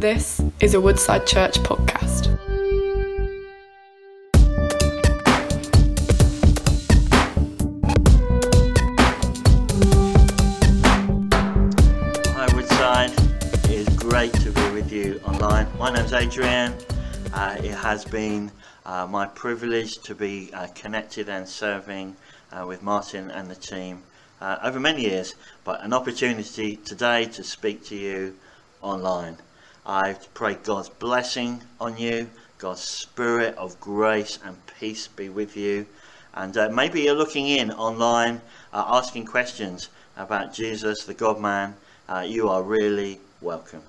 This 0.00 0.40
is 0.60 0.72
a 0.72 0.80
Woodside 0.80 1.26
Church 1.26 1.58
podcast. 1.58 2.28
Hi 12.32 12.48
Woodside, 12.56 13.10
it 13.52 13.70
is 13.70 13.88
great 13.90 14.32
to 14.32 14.50
be 14.50 14.70
with 14.70 14.90
you 14.90 15.20
online. 15.26 15.66
My 15.78 15.92
name's 15.92 16.14
Adrian. 16.14 16.72
Uh, 17.34 17.56
it 17.62 17.74
has 17.74 18.06
been 18.06 18.50
uh, 18.86 19.06
my 19.06 19.26
privilege 19.26 19.98
to 19.98 20.14
be 20.14 20.50
uh, 20.54 20.68
connected 20.74 21.28
and 21.28 21.46
serving 21.46 22.16
uh, 22.52 22.64
with 22.66 22.82
Martin 22.82 23.30
and 23.30 23.50
the 23.50 23.54
team 23.54 24.02
uh, 24.40 24.56
over 24.62 24.80
many 24.80 25.02
years, 25.02 25.34
but 25.62 25.84
an 25.84 25.92
opportunity 25.92 26.76
today 26.76 27.26
to 27.26 27.44
speak 27.44 27.84
to 27.84 27.96
you 27.96 28.34
online. 28.80 29.36
I 29.86 30.16
pray 30.34 30.54
God's 30.54 30.88
blessing 30.88 31.62
on 31.80 31.96
you, 31.96 32.28
God's 32.58 32.82
spirit 32.82 33.56
of 33.56 33.80
grace 33.80 34.38
and 34.44 34.56
peace 34.78 35.08
be 35.08 35.28
with 35.28 35.56
you. 35.56 35.86
And 36.34 36.56
uh, 36.56 36.68
maybe 36.68 37.02
you're 37.02 37.14
looking 37.14 37.48
in 37.48 37.70
online, 37.72 38.40
uh, 38.72 38.84
asking 38.86 39.26
questions 39.26 39.88
about 40.16 40.52
Jesus, 40.52 41.04
the 41.04 41.14
God 41.14 41.40
man. 41.40 41.74
Uh, 42.08 42.24
you 42.26 42.48
are 42.48 42.62
really 42.62 43.20
welcome. 43.40 43.82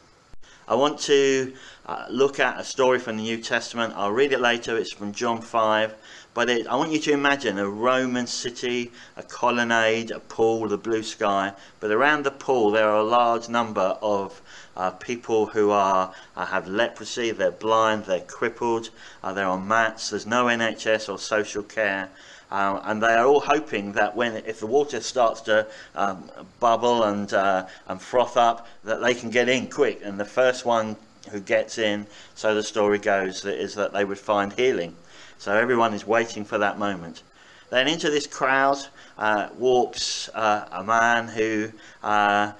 I 0.67 0.75
want 0.75 0.99
to 1.01 1.53
uh, 1.85 2.05
look 2.09 2.39
at 2.39 2.59
a 2.59 2.63
story 2.63 2.99
from 2.99 3.17
the 3.17 3.23
New 3.23 3.41
Testament. 3.41 3.93
I'll 3.97 4.11
read 4.11 4.31
it 4.31 4.39
later. 4.39 4.77
It's 4.77 4.93
from 4.93 5.11
John 5.11 5.41
5. 5.41 5.95
But 6.33 6.49
it, 6.49 6.67
I 6.67 6.75
want 6.75 6.91
you 6.91 6.99
to 6.99 7.11
imagine 7.11 7.59
a 7.59 7.67
Roman 7.67 8.25
city, 8.25 8.91
a 9.17 9.23
colonnade, 9.23 10.11
a 10.11 10.19
pool, 10.19 10.67
the 10.67 10.77
blue 10.77 11.03
sky. 11.03 11.53
But 11.81 11.91
around 11.91 12.23
the 12.23 12.31
pool, 12.31 12.71
there 12.71 12.87
are 12.87 12.99
a 12.99 13.03
large 13.03 13.49
number 13.49 13.97
of 14.01 14.41
uh, 14.77 14.91
people 14.91 15.47
who 15.47 15.71
are 15.71 16.13
uh, 16.37 16.45
have 16.45 16.67
leprosy. 16.67 17.31
They're 17.31 17.51
blind. 17.51 18.05
They're 18.05 18.21
crippled. 18.21 18.91
Uh, 19.21 19.33
they're 19.33 19.47
on 19.47 19.67
mats. 19.67 20.11
There's 20.11 20.25
no 20.25 20.45
NHS 20.45 21.11
or 21.11 21.19
social 21.19 21.63
care. 21.63 22.09
Uh, 22.51 22.81
and 22.83 23.01
they 23.01 23.13
are 23.13 23.25
all 23.25 23.39
hoping 23.39 23.93
that 23.93 24.13
when, 24.13 24.35
if 24.45 24.59
the 24.59 24.67
water 24.67 24.99
starts 24.99 25.39
to 25.39 25.65
um, 25.95 26.29
bubble 26.59 27.03
and 27.05 27.33
uh, 27.33 27.65
and 27.87 28.01
froth 28.01 28.35
up, 28.35 28.67
that 28.83 29.01
they 29.01 29.13
can 29.13 29.29
get 29.29 29.47
in 29.47 29.67
quick. 29.67 30.01
And 30.03 30.19
the 30.19 30.25
first 30.25 30.65
one 30.65 30.97
who 31.29 31.39
gets 31.39 31.77
in, 31.77 32.05
so 32.35 32.53
the 32.53 32.63
story 32.63 32.99
goes, 32.99 33.45
is 33.45 33.75
that 33.75 33.93
they 33.93 34.03
would 34.03 34.19
find 34.19 34.51
healing. 34.51 34.95
So 35.37 35.55
everyone 35.55 35.93
is 35.93 36.05
waiting 36.05 36.43
for 36.43 36.57
that 36.57 36.77
moment. 36.77 37.23
Then 37.69 37.87
into 37.87 38.09
this 38.09 38.27
crowd 38.27 38.79
uh, 39.17 39.47
walks 39.57 40.29
uh, 40.29 40.67
a 40.73 40.83
man 40.83 41.29
who, 41.29 41.71
uh, 42.03 42.51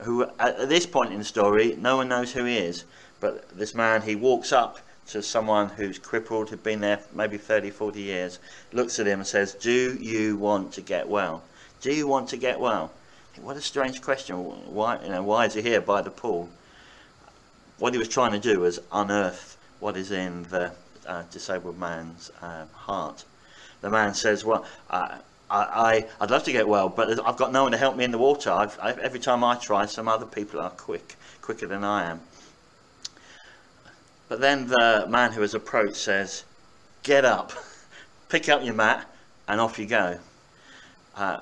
who 0.00 0.26
at 0.38 0.68
this 0.68 0.84
point 0.84 1.12
in 1.12 1.18
the 1.18 1.24
story, 1.24 1.76
no 1.78 1.96
one 1.96 2.08
knows 2.08 2.30
who 2.32 2.44
he 2.44 2.58
is. 2.58 2.84
But 3.20 3.56
this 3.56 3.74
man, 3.74 4.02
he 4.02 4.16
walks 4.16 4.52
up 4.52 4.80
to 5.10 5.22
someone 5.22 5.68
who's 5.68 5.98
crippled, 5.98 6.50
who'd 6.50 6.62
been 6.62 6.80
there 6.80 7.00
maybe 7.12 7.36
30, 7.36 7.70
40 7.70 8.00
years, 8.00 8.38
looks 8.72 8.98
at 8.98 9.06
him 9.06 9.20
and 9.20 9.26
says, 9.26 9.54
Do 9.54 9.98
you 10.00 10.36
want 10.36 10.72
to 10.74 10.80
get 10.80 11.08
well? 11.08 11.42
Do 11.80 11.92
you 11.92 12.06
want 12.06 12.28
to 12.28 12.36
get 12.36 12.60
well? 12.60 12.92
What 13.40 13.56
a 13.56 13.60
strange 13.60 14.02
question. 14.02 14.36
Why, 14.36 15.02
you 15.02 15.08
know, 15.08 15.22
why 15.22 15.46
is 15.46 15.54
he 15.54 15.62
here 15.62 15.80
by 15.80 16.02
the 16.02 16.10
pool? 16.10 16.48
What 17.78 17.92
he 17.94 17.98
was 17.98 18.08
trying 18.08 18.32
to 18.32 18.38
do 18.38 18.60
was 18.60 18.78
unearth 18.92 19.56
what 19.80 19.96
is 19.96 20.12
in 20.12 20.44
the 20.44 20.72
uh, 21.06 21.22
disabled 21.30 21.78
man's 21.78 22.30
uh, 22.42 22.66
heart. 22.72 23.24
The 23.80 23.90
man 23.90 24.14
says, 24.14 24.44
Well, 24.44 24.64
uh, 24.90 25.18
I, 25.50 25.56
I, 25.58 26.06
would 26.20 26.30
love 26.30 26.44
to 26.44 26.52
get 26.52 26.68
well, 26.68 26.88
but 26.88 27.26
I've 27.26 27.36
got 27.36 27.50
no 27.50 27.64
one 27.64 27.72
to 27.72 27.78
help 27.78 27.96
me 27.96 28.04
in 28.04 28.12
the 28.12 28.18
water. 28.18 28.50
I've, 28.50 28.78
I, 28.78 28.92
every 28.92 29.18
time 29.18 29.42
I 29.42 29.56
try, 29.56 29.86
some 29.86 30.06
other 30.06 30.26
people 30.26 30.60
are 30.60 30.70
quick, 30.70 31.16
quicker 31.42 31.66
than 31.66 31.82
I 31.82 32.10
am. 32.10 32.20
But 34.30 34.38
then 34.38 34.68
the 34.68 35.06
man 35.08 35.32
who 35.32 35.40
has 35.40 35.54
approached 35.54 35.96
says, 35.96 36.44
Get 37.02 37.24
up, 37.24 37.52
pick 38.28 38.48
up 38.48 38.64
your 38.64 38.74
mat, 38.74 39.10
and 39.48 39.60
off 39.60 39.76
you 39.76 39.86
go. 39.86 40.20
Uh, 41.16 41.40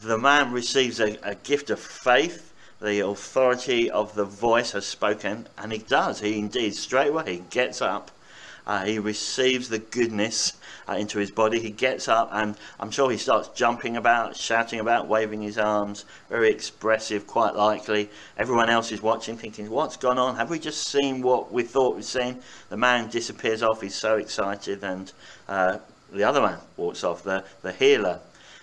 the 0.00 0.16
man 0.16 0.52
receives 0.52 1.00
a, 1.00 1.18
a, 1.28 1.34
gift 1.34 1.70
of 1.70 1.80
faith. 1.80 2.52
The 2.80 3.04
authority 3.04 3.90
of 3.90 4.14
the 4.14 4.24
voice 4.24 4.70
has 4.72 4.86
spoken, 4.86 5.48
and 5.58 5.72
he 5.72 5.78
does. 5.78 6.20
He 6.20 6.38
indeed, 6.38 6.76
straight 6.76 7.08
away, 7.08 7.32
he 7.32 7.42
gets 7.50 7.82
up. 7.82 8.12
Uh, 8.66 8.84
he 8.84 8.98
receives 8.98 9.68
the 9.68 9.78
goodness 9.78 10.54
uh, 10.88 10.94
into 10.94 11.18
his 11.18 11.30
body. 11.30 11.60
He 11.60 11.70
gets 11.70 12.08
up, 12.08 12.30
and 12.32 12.56
I'm 12.78 12.90
sure 12.90 13.10
he 13.10 13.16
starts 13.16 13.48
jumping 13.48 13.96
about, 13.96 14.36
shouting 14.36 14.80
about, 14.80 15.08
waving 15.08 15.42
his 15.42 15.58
arms, 15.58 16.04
very 16.28 16.50
expressive, 16.50 17.26
quite 17.26 17.54
likely. 17.54 18.10
Everyone 18.36 18.70
else 18.70 18.92
is 18.92 19.02
watching, 19.02 19.36
thinking, 19.36 19.70
What's 19.70 19.96
gone 19.96 20.18
on? 20.18 20.36
Have 20.36 20.50
we 20.50 20.58
just 20.58 20.88
seen 20.88 21.22
what 21.22 21.52
we 21.52 21.62
thought 21.62 21.96
we'd 21.96 22.04
seen? 22.04 22.40
The 22.68 22.76
man 22.76 23.08
disappears 23.08 23.62
off, 23.62 23.80
he's 23.80 23.94
so 23.94 24.16
excited, 24.16 24.82
and 24.82 25.12
uh, 25.48 25.78
the 26.12 26.24
other 26.24 26.40
man 26.40 26.58
walks 26.76 27.04
off, 27.04 27.22
the, 27.22 27.44
the 27.62 27.72
healer. 27.72 28.20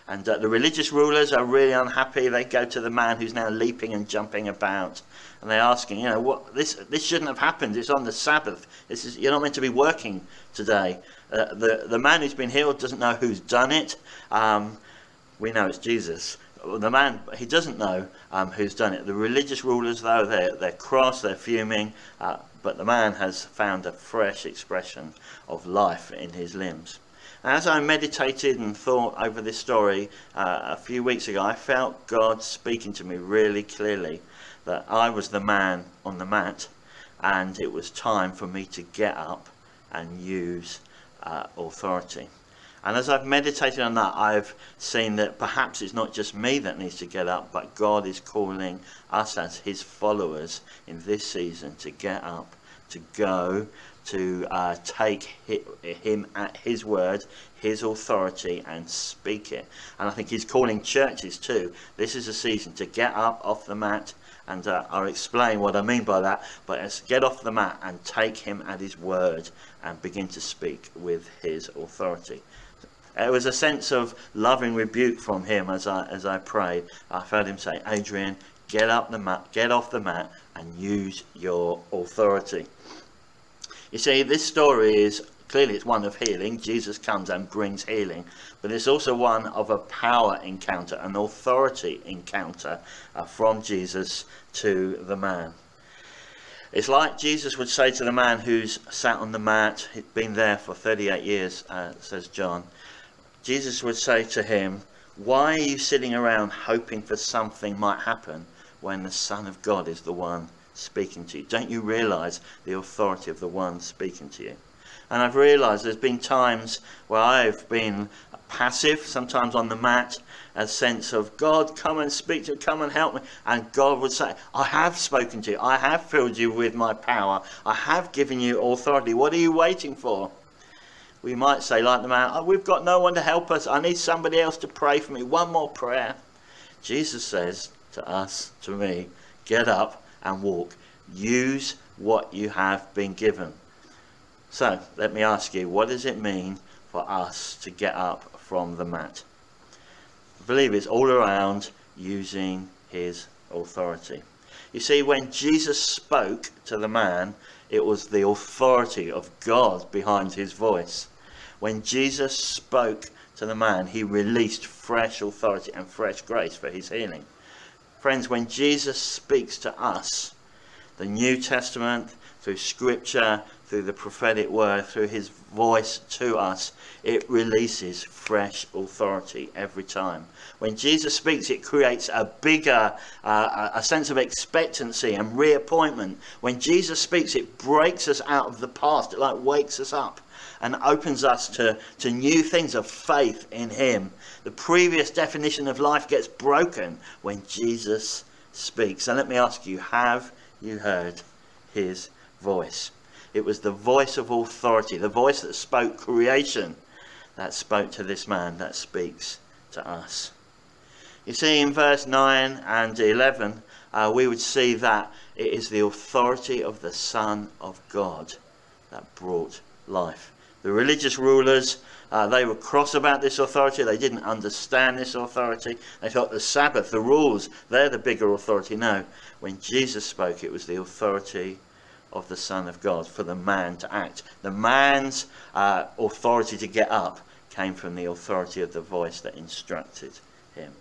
And 0.09 0.27
uh, 0.27 0.37
the 0.37 0.47
religious 0.47 0.93
rulers 0.93 1.33
are 1.33 1.43
really 1.43 1.73
unhappy. 1.73 2.29
They 2.29 2.45
go 2.45 2.63
to 2.63 2.79
the 2.79 2.89
man 2.89 3.17
who's 3.17 3.33
now 3.33 3.49
leaping 3.49 3.93
and 3.93 4.07
jumping 4.07 4.47
about, 4.47 5.01
and 5.41 5.51
they're 5.51 5.61
asking, 5.61 5.99
you 5.99 6.09
know, 6.09 6.19
what 6.19 6.53
this 6.55 6.73
this 6.89 7.05
shouldn't 7.05 7.27
have 7.27 7.37
happened. 7.37 7.75
It's 7.77 7.89
on 7.89 8.03
the 8.03 8.11
Sabbath. 8.11 8.67
This 8.87 9.05
is 9.05 9.17
you're 9.17 9.31
not 9.31 9.41
meant 9.41 9.55
to 9.55 9.61
be 9.61 9.69
working 9.69 10.25
today. 10.53 10.99
Uh, 11.31 11.53
the 11.53 11.85
the 11.87 11.99
man 11.99 12.21
who's 12.21 12.33
been 12.33 12.49
healed 12.49 12.79
doesn't 12.79 12.99
know 12.99 13.13
who's 13.13 13.39
done 13.39 13.71
it. 13.71 13.95
Um, 14.31 14.77
we 15.39 15.51
know 15.51 15.67
it's 15.67 15.77
Jesus. 15.77 16.37
The 16.65 16.89
man 16.89 17.19
he 17.35 17.45
doesn't 17.45 17.77
know 17.77 18.07
um, 18.31 18.51
who's 18.51 18.73
done 18.73 18.93
it. 18.93 19.05
The 19.05 19.13
religious 19.13 19.63
rulers, 19.63 20.01
though, 20.01 20.25
they're 20.25 20.55
they're 20.55 20.71
cross, 20.71 21.21
they're 21.21 21.35
fuming, 21.35 21.93
uh, 22.19 22.37
but 22.63 22.77
the 22.77 22.85
man 22.85 23.13
has 23.13 23.45
found 23.45 23.85
a 23.85 23.91
fresh 23.91 24.45
expression 24.45 25.13
of 25.47 25.67
life 25.67 26.11
in 26.11 26.31
his 26.31 26.55
limbs. 26.55 26.99
As 27.43 27.67
I 27.67 27.79
meditated 27.79 28.57
and 28.57 28.75
thought 28.75 29.13
over 29.17 29.41
this 29.41 29.59
story 29.59 30.09
uh, 30.35 30.59
a 30.63 30.75
few 30.75 31.03
weeks 31.03 31.27
ago, 31.27 31.41
I 31.41 31.53
felt 31.53 32.07
God 32.07 32.41
speaking 32.41 32.93
to 32.93 33.03
me 33.03 33.15
really 33.15 33.61
clearly 33.61 34.21
that 34.67 34.85
I 34.87 35.09
was 35.09 35.29
the 35.29 35.39
man 35.39 35.85
on 36.05 36.17
the 36.17 36.25
mat 36.25 36.67
and 37.21 37.59
it 37.59 37.71
was 37.71 37.89
time 37.89 38.31
for 38.31 38.45
me 38.45 38.65
to 38.65 38.83
get 38.83 39.17
up 39.17 39.47
and 39.91 40.21
use 40.21 40.79
uh, 41.23 41.47
authority. 41.57 42.29
And 42.83 42.95
as 42.95 43.09
I've 43.09 43.25
meditated 43.25 43.79
on 43.79 43.95
that, 43.95 44.13
I've 44.15 44.53
seen 44.77 45.15
that 45.15 45.39
perhaps 45.39 45.81
it's 45.81 45.93
not 45.93 46.13
just 46.13 46.35
me 46.35 46.59
that 46.59 46.77
needs 46.77 46.97
to 46.97 47.05
get 47.05 47.27
up, 47.27 47.51
but 47.51 47.75
God 47.75 48.05
is 48.05 48.19
calling 48.19 48.79
us 49.11 49.37
as 49.37 49.57
His 49.57 49.81
followers 49.81 50.61
in 50.85 51.01
this 51.01 51.25
season 51.25 51.75
to 51.77 51.89
get 51.89 52.23
up, 52.23 52.55
to 52.89 52.99
go, 53.15 53.67
to 54.07 54.47
uh, 54.49 54.73
take 54.85 55.35
him 55.83 56.27
at 56.33 56.55
his 56.55 56.85
word, 56.85 57.25
his 57.59 57.83
authority, 57.83 58.63
and 58.65 58.89
speak 58.89 59.51
it. 59.51 59.65
And 59.99 60.07
I 60.07 60.11
think 60.13 60.29
he's 60.29 60.45
calling 60.45 60.81
churches 60.81 61.37
too. 61.37 61.73
This 61.97 62.15
is 62.15 62.29
a 62.29 62.33
season 62.33 62.71
to 62.73 62.85
get 62.85 63.13
up 63.15 63.41
off 63.43 63.65
the 63.65 63.75
mat, 63.75 64.13
and 64.47 64.67
uh, 64.67 64.85
I'll 64.89 65.07
explain 65.07 65.59
what 65.59 65.75
I 65.75 65.81
mean 65.81 66.03
by 66.03 66.21
that. 66.21 66.43
But 66.65 66.79
it's 66.79 67.01
get 67.01 67.23
off 67.23 67.41
the 67.41 67.51
mat 67.51 67.79
and 67.81 68.03
take 68.03 68.37
him 68.37 68.63
at 68.67 68.79
his 68.79 68.97
word 68.97 69.49
and 69.83 70.01
begin 70.01 70.27
to 70.29 70.41
speak 70.41 70.89
with 70.95 71.27
his 71.41 71.69
authority. 71.69 72.41
It 73.17 73.31
was 73.31 73.45
a 73.45 73.51
sense 73.51 73.91
of 73.91 74.13
loving 74.33 74.75
rebuke 74.75 75.19
from 75.19 75.43
him 75.45 75.69
as 75.69 75.87
I 75.87 76.05
as 76.07 76.25
I 76.25 76.37
prayed. 76.37 76.85
I 77.09 77.21
felt 77.21 77.47
him 77.47 77.57
say, 77.57 77.81
"Adrian, 77.87 78.37
get 78.67 78.89
up 78.89 79.11
the 79.11 79.19
mat, 79.19 79.47
get 79.51 79.71
off 79.71 79.89
the 79.89 79.99
mat, 79.99 80.31
and 80.55 80.73
use 80.75 81.23
your 81.33 81.81
authority." 81.91 82.67
You 83.91 83.97
see, 83.97 84.21
this 84.23 84.45
story 84.45 84.95
is 84.95 85.23
clearly 85.47 85.75
it's 85.75 85.85
one 85.85 86.05
of 86.05 86.17
healing. 86.17 86.59
Jesus 86.59 86.97
comes 86.97 87.29
and 87.29 87.49
brings 87.49 87.85
healing, 87.85 88.25
but 88.61 88.71
it's 88.71 88.87
also 88.87 89.15
one 89.15 89.47
of 89.47 89.69
a 89.69 89.77
power 89.77 90.39
encounter, 90.43 90.95
an 90.95 91.15
authority 91.15 92.01
encounter 92.05 92.79
uh, 93.15 93.23
from 93.23 93.61
Jesus 93.61 94.25
to 94.53 94.97
the 95.01 95.15
man. 95.15 95.53
It's 96.73 96.89
like 96.89 97.17
Jesus 97.17 97.57
would 97.57 97.69
say 97.69 97.91
to 97.91 98.03
the 98.03 98.11
man 98.11 98.39
who's 98.39 98.79
sat 98.89 99.17
on 99.17 99.31
the 99.31 99.39
mat, 99.39 99.87
he'd 99.93 100.13
been 100.13 100.33
there 100.33 100.57
for 100.57 100.73
38 100.73 101.23
years, 101.23 101.63
uh, 101.69 101.93
says 102.01 102.27
John. 102.27 102.63
Jesus 103.41 103.81
would 103.83 103.95
say 103.95 104.25
to 104.25 104.43
him, 104.43 104.81
Why 105.15 105.53
are 105.53 105.59
you 105.59 105.77
sitting 105.77 106.13
around 106.13 106.51
hoping 106.51 107.01
for 107.01 107.15
something 107.15 107.79
might 107.79 108.01
happen 108.01 108.45
when 108.81 109.03
the 109.03 109.11
Son 109.11 109.47
of 109.47 109.61
God 109.61 109.87
is 109.87 110.01
the 110.01 110.11
one 110.11 110.49
speaking 110.73 111.25
to 111.27 111.37
you? 111.37 111.45
Don't 111.45 111.69
you 111.69 111.79
realize 111.79 112.41
the 112.65 112.73
authority 112.73 113.31
of 113.31 113.39
the 113.39 113.47
one 113.47 113.79
speaking 113.79 114.27
to 114.31 114.43
you? 114.43 114.57
And 115.09 115.21
I've 115.21 115.35
realized 115.35 115.85
there's 115.85 115.95
been 115.95 116.19
times 116.19 116.79
where 117.07 117.21
I've 117.21 117.67
been 117.69 118.09
passive, 118.49 118.99
sometimes 118.99 119.55
on 119.55 119.69
the 119.69 119.75
mat, 119.75 120.17
a 120.55 120.67
sense 120.67 121.13
of 121.13 121.37
God, 121.37 121.75
come 121.77 121.99
and 121.99 122.11
speak 122.11 122.45
to, 122.45 122.55
come 122.55 122.81
and 122.81 122.91
help 122.91 123.15
me. 123.15 123.21
And 123.45 123.71
God 123.71 123.99
would 124.01 124.11
say, 124.11 124.33
I 124.53 124.63
have 124.63 124.97
spoken 124.97 125.41
to 125.43 125.51
you, 125.51 125.59
I 125.59 125.77
have 125.77 126.03
filled 126.05 126.37
you 126.37 126.51
with 126.51 126.73
my 126.73 126.93
power, 126.93 127.41
I 127.65 127.73
have 127.73 128.11
given 128.11 128.39
you 128.39 128.61
authority. 128.61 129.13
What 129.13 129.33
are 129.33 129.37
you 129.37 129.51
waiting 129.51 129.95
for? 129.95 130.31
We 131.21 131.35
might 131.35 131.63
say, 131.63 131.81
like 131.81 132.01
the 132.01 132.07
man, 132.07 132.31
oh, 132.33 132.43
we've 132.43 132.63
got 132.63 132.83
no 132.83 132.99
one 132.99 133.15
to 133.15 133.21
help 133.21 133.51
us. 133.51 133.67
I 133.67 133.81
need 133.81 133.97
somebody 133.97 134.39
else 134.39 134.57
to 134.57 134.67
pray 134.67 134.99
for 134.99 135.13
me. 135.13 135.23
One 135.23 135.51
more 135.51 135.69
prayer. 135.69 136.15
Jesus 136.81 137.23
says 137.23 137.69
to 137.93 138.07
us, 138.07 138.51
to 138.61 138.71
me, 138.71 139.07
get 139.45 139.67
up 139.67 140.03
and 140.23 140.41
walk. 140.43 140.75
Use 141.13 141.75
what 141.97 142.33
you 142.33 142.49
have 142.49 142.93
been 142.93 143.13
given. 143.13 143.53
So, 144.49 144.79
let 144.95 145.13
me 145.13 145.23
ask 145.23 145.53
you, 145.53 145.67
what 145.67 145.89
does 145.89 146.05
it 146.05 146.21
mean 146.21 146.59
for 146.91 147.09
us 147.09 147.55
to 147.63 147.69
get 147.69 147.95
up 147.95 148.39
from 148.39 148.77
the 148.77 148.85
mat? 148.85 149.23
I 150.41 150.47
believe 150.47 150.73
it's 150.73 150.87
all 150.87 151.09
around 151.09 151.69
using 151.95 152.69
his 152.89 153.27
authority. 153.51 154.23
You 154.71 154.79
see, 154.79 155.01
when 155.01 155.31
Jesus 155.31 155.81
spoke 155.81 156.51
to 156.65 156.77
the 156.77 156.87
man, 156.87 157.35
it 157.69 157.85
was 157.85 158.07
the 158.07 158.27
authority 158.27 159.11
of 159.11 159.29
God 159.41 159.91
behind 159.91 160.33
his 160.33 160.53
voice. 160.53 161.07
When 161.59 161.81
Jesus 161.83 162.37
spoke 162.37 163.09
to 163.37 163.45
the 163.45 163.55
man, 163.55 163.87
he 163.87 164.03
released 164.03 164.65
fresh 164.65 165.21
authority 165.21 165.71
and 165.73 165.87
fresh 165.87 166.21
grace 166.21 166.55
for 166.55 166.69
his 166.69 166.89
healing. 166.89 167.25
Friends, 167.99 168.29
when 168.29 168.47
Jesus 168.47 168.97
speaks 168.99 169.57
to 169.59 169.79
us, 169.79 170.33
the 170.97 171.05
New 171.05 171.41
Testament, 171.41 172.15
through 172.41 172.57
Scripture, 172.57 173.43
through 173.67 173.81
the 173.81 173.93
prophetic 173.93 174.49
word, 174.49 174.85
through 174.85 175.07
his 175.07 175.27
voice 175.27 175.99
to 176.09 176.37
us, 176.37 176.71
it 177.03 177.29
releases 177.29 178.01
fresh 178.05 178.65
authority 178.73 179.49
every 179.55 179.83
time. 179.83 180.25
When 180.59 180.77
Jesus 180.77 181.15
speaks, 181.15 181.49
it 181.49 181.63
creates 181.63 182.09
a 182.09 182.31
bigger, 182.39 182.93
uh, 183.25 183.69
a 183.73 183.83
sense 183.83 184.09
of 184.09 184.17
expectancy 184.17 185.15
and 185.15 185.37
reappointment. 185.37 186.17
When 186.39 186.61
Jesus 186.61 187.01
speaks, 187.01 187.35
it 187.35 187.57
breaks 187.57 188.07
us 188.07 188.21
out 188.25 188.47
of 188.47 188.61
the 188.61 188.69
past. 188.69 189.11
It 189.11 189.19
like 189.19 189.35
wakes 189.43 189.81
us 189.81 189.91
up 189.91 190.21
and 190.61 190.77
opens 190.77 191.25
us 191.25 191.49
to, 191.49 191.77
to 191.99 192.09
new 192.09 192.43
things 192.43 192.73
of 192.73 192.87
faith 192.87 193.47
in 193.51 193.69
him. 193.69 194.11
The 194.45 194.51
previous 194.51 195.11
definition 195.11 195.67
of 195.67 195.81
life 195.81 196.07
gets 196.07 196.27
broken 196.27 196.99
when 197.21 197.45
Jesus 197.45 198.23
speaks. 198.53 199.09
And 199.09 199.17
let 199.17 199.27
me 199.27 199.35
ask 199.35 199.65
you, 199.65 199.79
have 199.79 200.31
you 200.61 200.77
heard 200.77 201.21
his 201.73 202.09
voice? 202.41 202.91
It 203.37 203.45
was 203.45 203.59
the 203.59 203.71
voice 203.71 204.17
of 204.17 204.31
authority, 204.31 204.97
the 204.97 205.09
voice 205.09 205.41
that 205.41 205.53
spoke 205.53 205.97
creation, 205.97 206.75
that 207.35 207.53
spoke 207.53 207.91
to 207.91 208.03
this 208.03 208.27
man, 208.27 208.57
that 208.57 208.75
speaks 208.75 209.37
to 209.73 209.87
us. 209.87 210.31
You 211.23 211.33
see, 211.33 211.59
in 211.59 211.71
verse 211.71 212.07
9 212.07 212.63
and 212.65 212.99
11, 212.99 213.61
uh, 213.93 214.11
we 214.11 214.27
would 214.27 214.39
see 214.39 214.73
that 214.73 215.11
it 215.35 215.53
is 215.53 215.69
the 215.69 215.81
authority 215.81 216.63
of 216.63 216.81
the 216.81 216.91
Son 216.91 217.49
of 217.61 217.79
God 217.89 218.33
that 218.89 219.13
brought 219.13 219.61
life. 219.87 220.31
The 220.63 220.71
religious 220.71 221.19
rulers, 221.19 221.77
uh, 222.11 222.25
they 222.25 222.43
were 222.43 222.55
cross 222.55 222.95
about 222.95 223.21
this 223.21 223.37
authority. 223.37 223.83
They 223.83 223.99
didn't 223.99 224.23
understand 224.23 224.97
this 224.97 225.13
authority. 225.13 225.77
They 226.01 226.09
thought 226.09 226.31
the 226.31 226.39
Sabbath, 226.39 226.89
the 226.89 227.01
rules, 227.01 227.49
they're 227.69 227.87
the 227.87 227.99
bigger 227.99 228.33
authority. 228.33 228.75
No, 228.75 229.05
when 229.41 229.59
Jesus 229.59 230.07
spoke, 230.07 230.43
it 230.43 230.51
was 230.51 230.65
the 230.65 230.81
authority 230.81 231.59
of 232.11 232.27
the 232.27 232.37
Son 232.37 232.67
of 232.67 232.81
God 232.81 233.07
for 233.07 233.23
the 233.23 233.35
man 233.35 233.77
to 233.77 233.93
act. 233.93 234.23
The 234.41 234.51
man's 234.51 235.25
uh, 235.53 235.85
authority 235.99 236.57
to 236.57 236.67
get 236.67 236.91
up 236.91 237.19
came 237.49 237.73
from 237.73 237.95
the 237.95 238.05
authority 238.05 238.61
of 238.61 238.73
the 238.73 238.81
voice 238.81 239.21
that 239.21 239.35
instructed 239.35 240.19
him. 240.55 240.73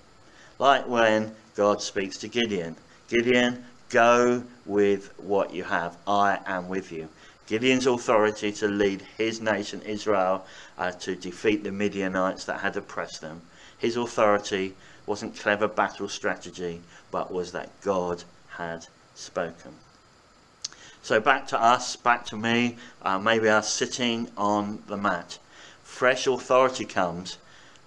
Like 0.58 0.87
when 0.87 1.34
God 1.55 1.82
speaks 1.82 2.17
to 2.19 2.28
Gideon 2.28 2.76
Gideon, 3.08 3.64
go 3.88 4.43
with 4.64 5.12
what 5.19 5.55
you 5.55 5.62
have. 5.62 5.96
I 6.06 6.40
am 6.44 6.69
with 6.69 6.90
you. 6.90 7.08
Gideon's 7.46 7.87
authority 7.87 8.50
to 8.52 8.67
lead 8.67 9.02
his 9.17 9.40
nation, 9.40 9.81
Israel, 9.82 10.44
uh, 10.76 10.90
to 10.90 11.14
defeat 11.14 11.62
the 11.62 11.70
Midianites 11.70 12.44
that 12.46 12.61
had 12.61 12.76
oppressed 12.76 13.20
them. 13.20 13.43
His 13.79 13.96
authority 13.96 14.75
wasn't 15.06 15.38
clever 15.38 15.69
battle 15.69 16.08
strategy, 16.08 16.81
but 17.12 17.32
was 17.32 17.52
that 17.52 17.70
God 17.82 18.25
had 18.49 18.87
spoken. 19.14 19.72
So 21.06 21.20
back 21.20 21.47
to 21.49 21.62
us, 21.62 21.94
back 21.94 22.26
to 22.26 22.37
me, 22.37 22.79
uh, 23.00 23.17
maybe 23.17 23.49
us 23.49 23.73
sitting 23.73 24.29
on 24.37 24.82
the 24.88 24.97
mat. 24.97 25.38
Fresh 25.85 26.26
authority 26.26 26.85
comes, 26.85 27.38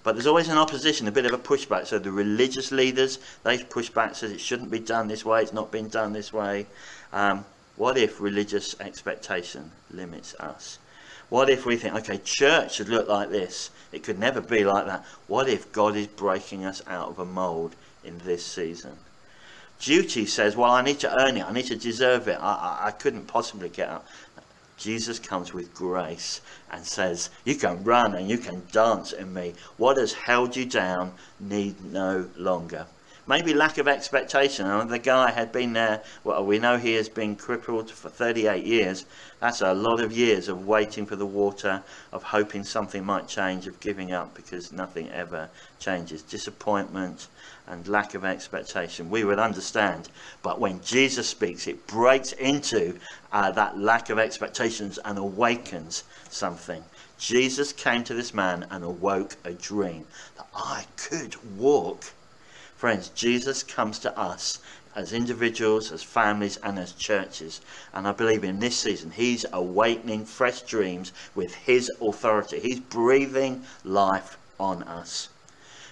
but 0.03 0.13
there's 0.13 0.25
always 0.25 0.47
an 0.47 0.57
opposition, 0.57 1.05
a 1.05 1.11
bit 1.11 1.25
of 1.25 1.33
a 1.33 1.37
pushback. 1.37 1.85
So 1.85 1.99
the 1.99 2.13
religious 2.13 2.71
leaders, 2.71 3.19
they 3.43 3.61
push 3.61 3.89
back, 3.89 4.15
says 4.15 4.31
it 4.31 4.39
shouldn't 4.39 4.71
be 4.71 4.79
done 4.79 5.09
this 5.09 5.25
way, 5.25 5.41
it's 5.41 5.51
not 5.51 5.69
been 5.69 5.89
done 5.89 6.13
this 6.13 6.31
way. 6.31 6.65
Um, 7.11 7.43
what 7.75 7.97
if 7.97 8.21
religious 8.21 8.79
expectation 8.79 9.69
limits 9.91 10.33
us? 10.35 10.79
What 11.27 11.49
if 11.49 11.65
we 11.65 11.75
think, 11.75 11.95
okay, 11.95 12.19
church 12.19 12.75
should 12.75 12.87
look 12.87 13.09
like 13.09 13.31
this? 13.31 13.69
It 13.91 14.01
could 14.01 14.17
never 14.17 14.39
be 14.39 14.63
like 14.63 14.85
that. 14.85 15.03
What 15.27 15.49
if 15.49 15.73
God 15.73 15.97
is 15.97 16.07
breaking 16.07 16.63
us 16.63 16.81
out 16.87 17.09
of 17.09 17.19
a 17.19 17.25
mould 17.25 17.75
in 18.01 18.19
this 18.19 18.45
season? 18.45 18.97
Duty 19.79 20.25
says, 20.25 20.55
well, 20.55 20.71
I 20.71 20.81
need 20.81 20.99
to 20.99 21.21
earn 21.21 21.37
it. 21.37 21.45
I 21.45 21.53
need 21.53 21.67
to 21.67 21.75
deserve 21.75 22.27
it. 22.27 22.37
I, 22.39 22.79
I, 22.81 22.87
I 22.87 22.91
couldn't 22.91 23.27
possibly 23.27 23.69
get 23.69 23.89
up. 23.89 24.05
Jesus 24.77 25.19
comes 25.19 25.53
with 25.53 25.73
grace 25.73 26.39
and 26.71 26.85
says, 26.85 27.29
You 27.43 27.55
can 27.55 27.83
run 27.83 28.15
and 28.15 28.29
you 28.29 28.37
can 28.37 28.63
dance 28.71 29.11
in 29.11 29.33
me. 29.33 29.53
What 29.75 29.97
has 29.97 30.13
held 30.13 30.55
you 30.55 30.65
down 30.65 31.13
need 31.39 31.83
no 31.83 32.29
longer. 32.37 32.87
Maybe 33.29 33.53
lack 33.53 33.77
of 33.77 33.87
expectation. 33.87 34.87
The 34.87 34.97
guy 34.97 35.29
had 35.29 35.51
been 35.51 35.73
there, 35.73 36.01
well, 36.23 36.43
we 36.43 36.57
know 36.57 36.79
he 36.79 36.93
has 36.95 37.07
been 37.07 37.35
crippled 37.35 37.91
for 37.91 38.09
38 38.09 38.65
years. 38.65 39.05
That's 39.39 39.61
a 39.61 39.71
lot 39.71 40.01
of 40.01 40.11
years 40.11 40.47
of 40.47 40.65
waiting 40.65 41.05
for 41.05 41.15
the 41.15 41.27
water, 41.27 41.83
of 42.11 42.23
hoping 42.23 42.63
something 42.63 43.05
might 43.05 43.27
change, 43.27 43.67
of 43.67 43.79
giving 43.79 44.13
up 44.13 44.33
because 44.33 44.71
nothing 44.71 45.11
ever 45.11 45.47
changes. 45.77 46.23
Disappointment 46.23 47.27
and 47.67 47.87
lack 47.87 48.15
of 48.15 48.25
expectation. 48.25 49.11
We 49.11 49.23
would 49.23 49.37
understand. 49.37 50.09
But 50.41 50.59
when 50.59 50.81
Jesus 50.81 51.29
speaks, 51.29 51.67
it 51.67 51.85
breaks 51.85 52.31
into 52.31 52.97
uh, 53.31 53.51
that 53.51 53.77
lack 53.77 54.09
of 54.09 54.17
expectations 54.17 54.97
and 55.05 55.19
awakens 55.19 56.03
something. 56.31 56.83
Jesus 57.19 57.73
came 57.73 58.03
to 58.05 58.15
this 58.15 58.33
man 58.33 58.65
and 58.71 58.83
awoke 58.83 59.35
a 59.45 59.51
dream 59.51 60.07
that 60.35 60.47
I 60.55 60.85
could 60.97 61.35
walk 61.59 62.05
Friends, 62.79 63.09
Jesus 63.09 63.61
comes 63.61 63.99
to 63.99 64.17
us 64.17 64.59
as 64.95 65.11
individuals, 65.11 65.91
as 65.91 66.01
families, 66.01 66.55
and 66.63 66.79
as 66.79 66.93
churches. 66.93 67.59
And 67.93 68.07
I 68.07 68.13
believe 68.13 68.45
in 68.45 68.61
this 68.61 68.77
season, 68.77 69.11
He's 69.11 69.45
awakening 69.51 70.23
fresh 70.23 70.61
dreams 70.61 71.11
with 71.35 71.53
His 71.53 71.91
authority. 72.01 72.61
He's 72.61 72.79
breathing 72.79 73.65
life 73.83 74.37
on 74.57 74.83
us. 74.83 75.27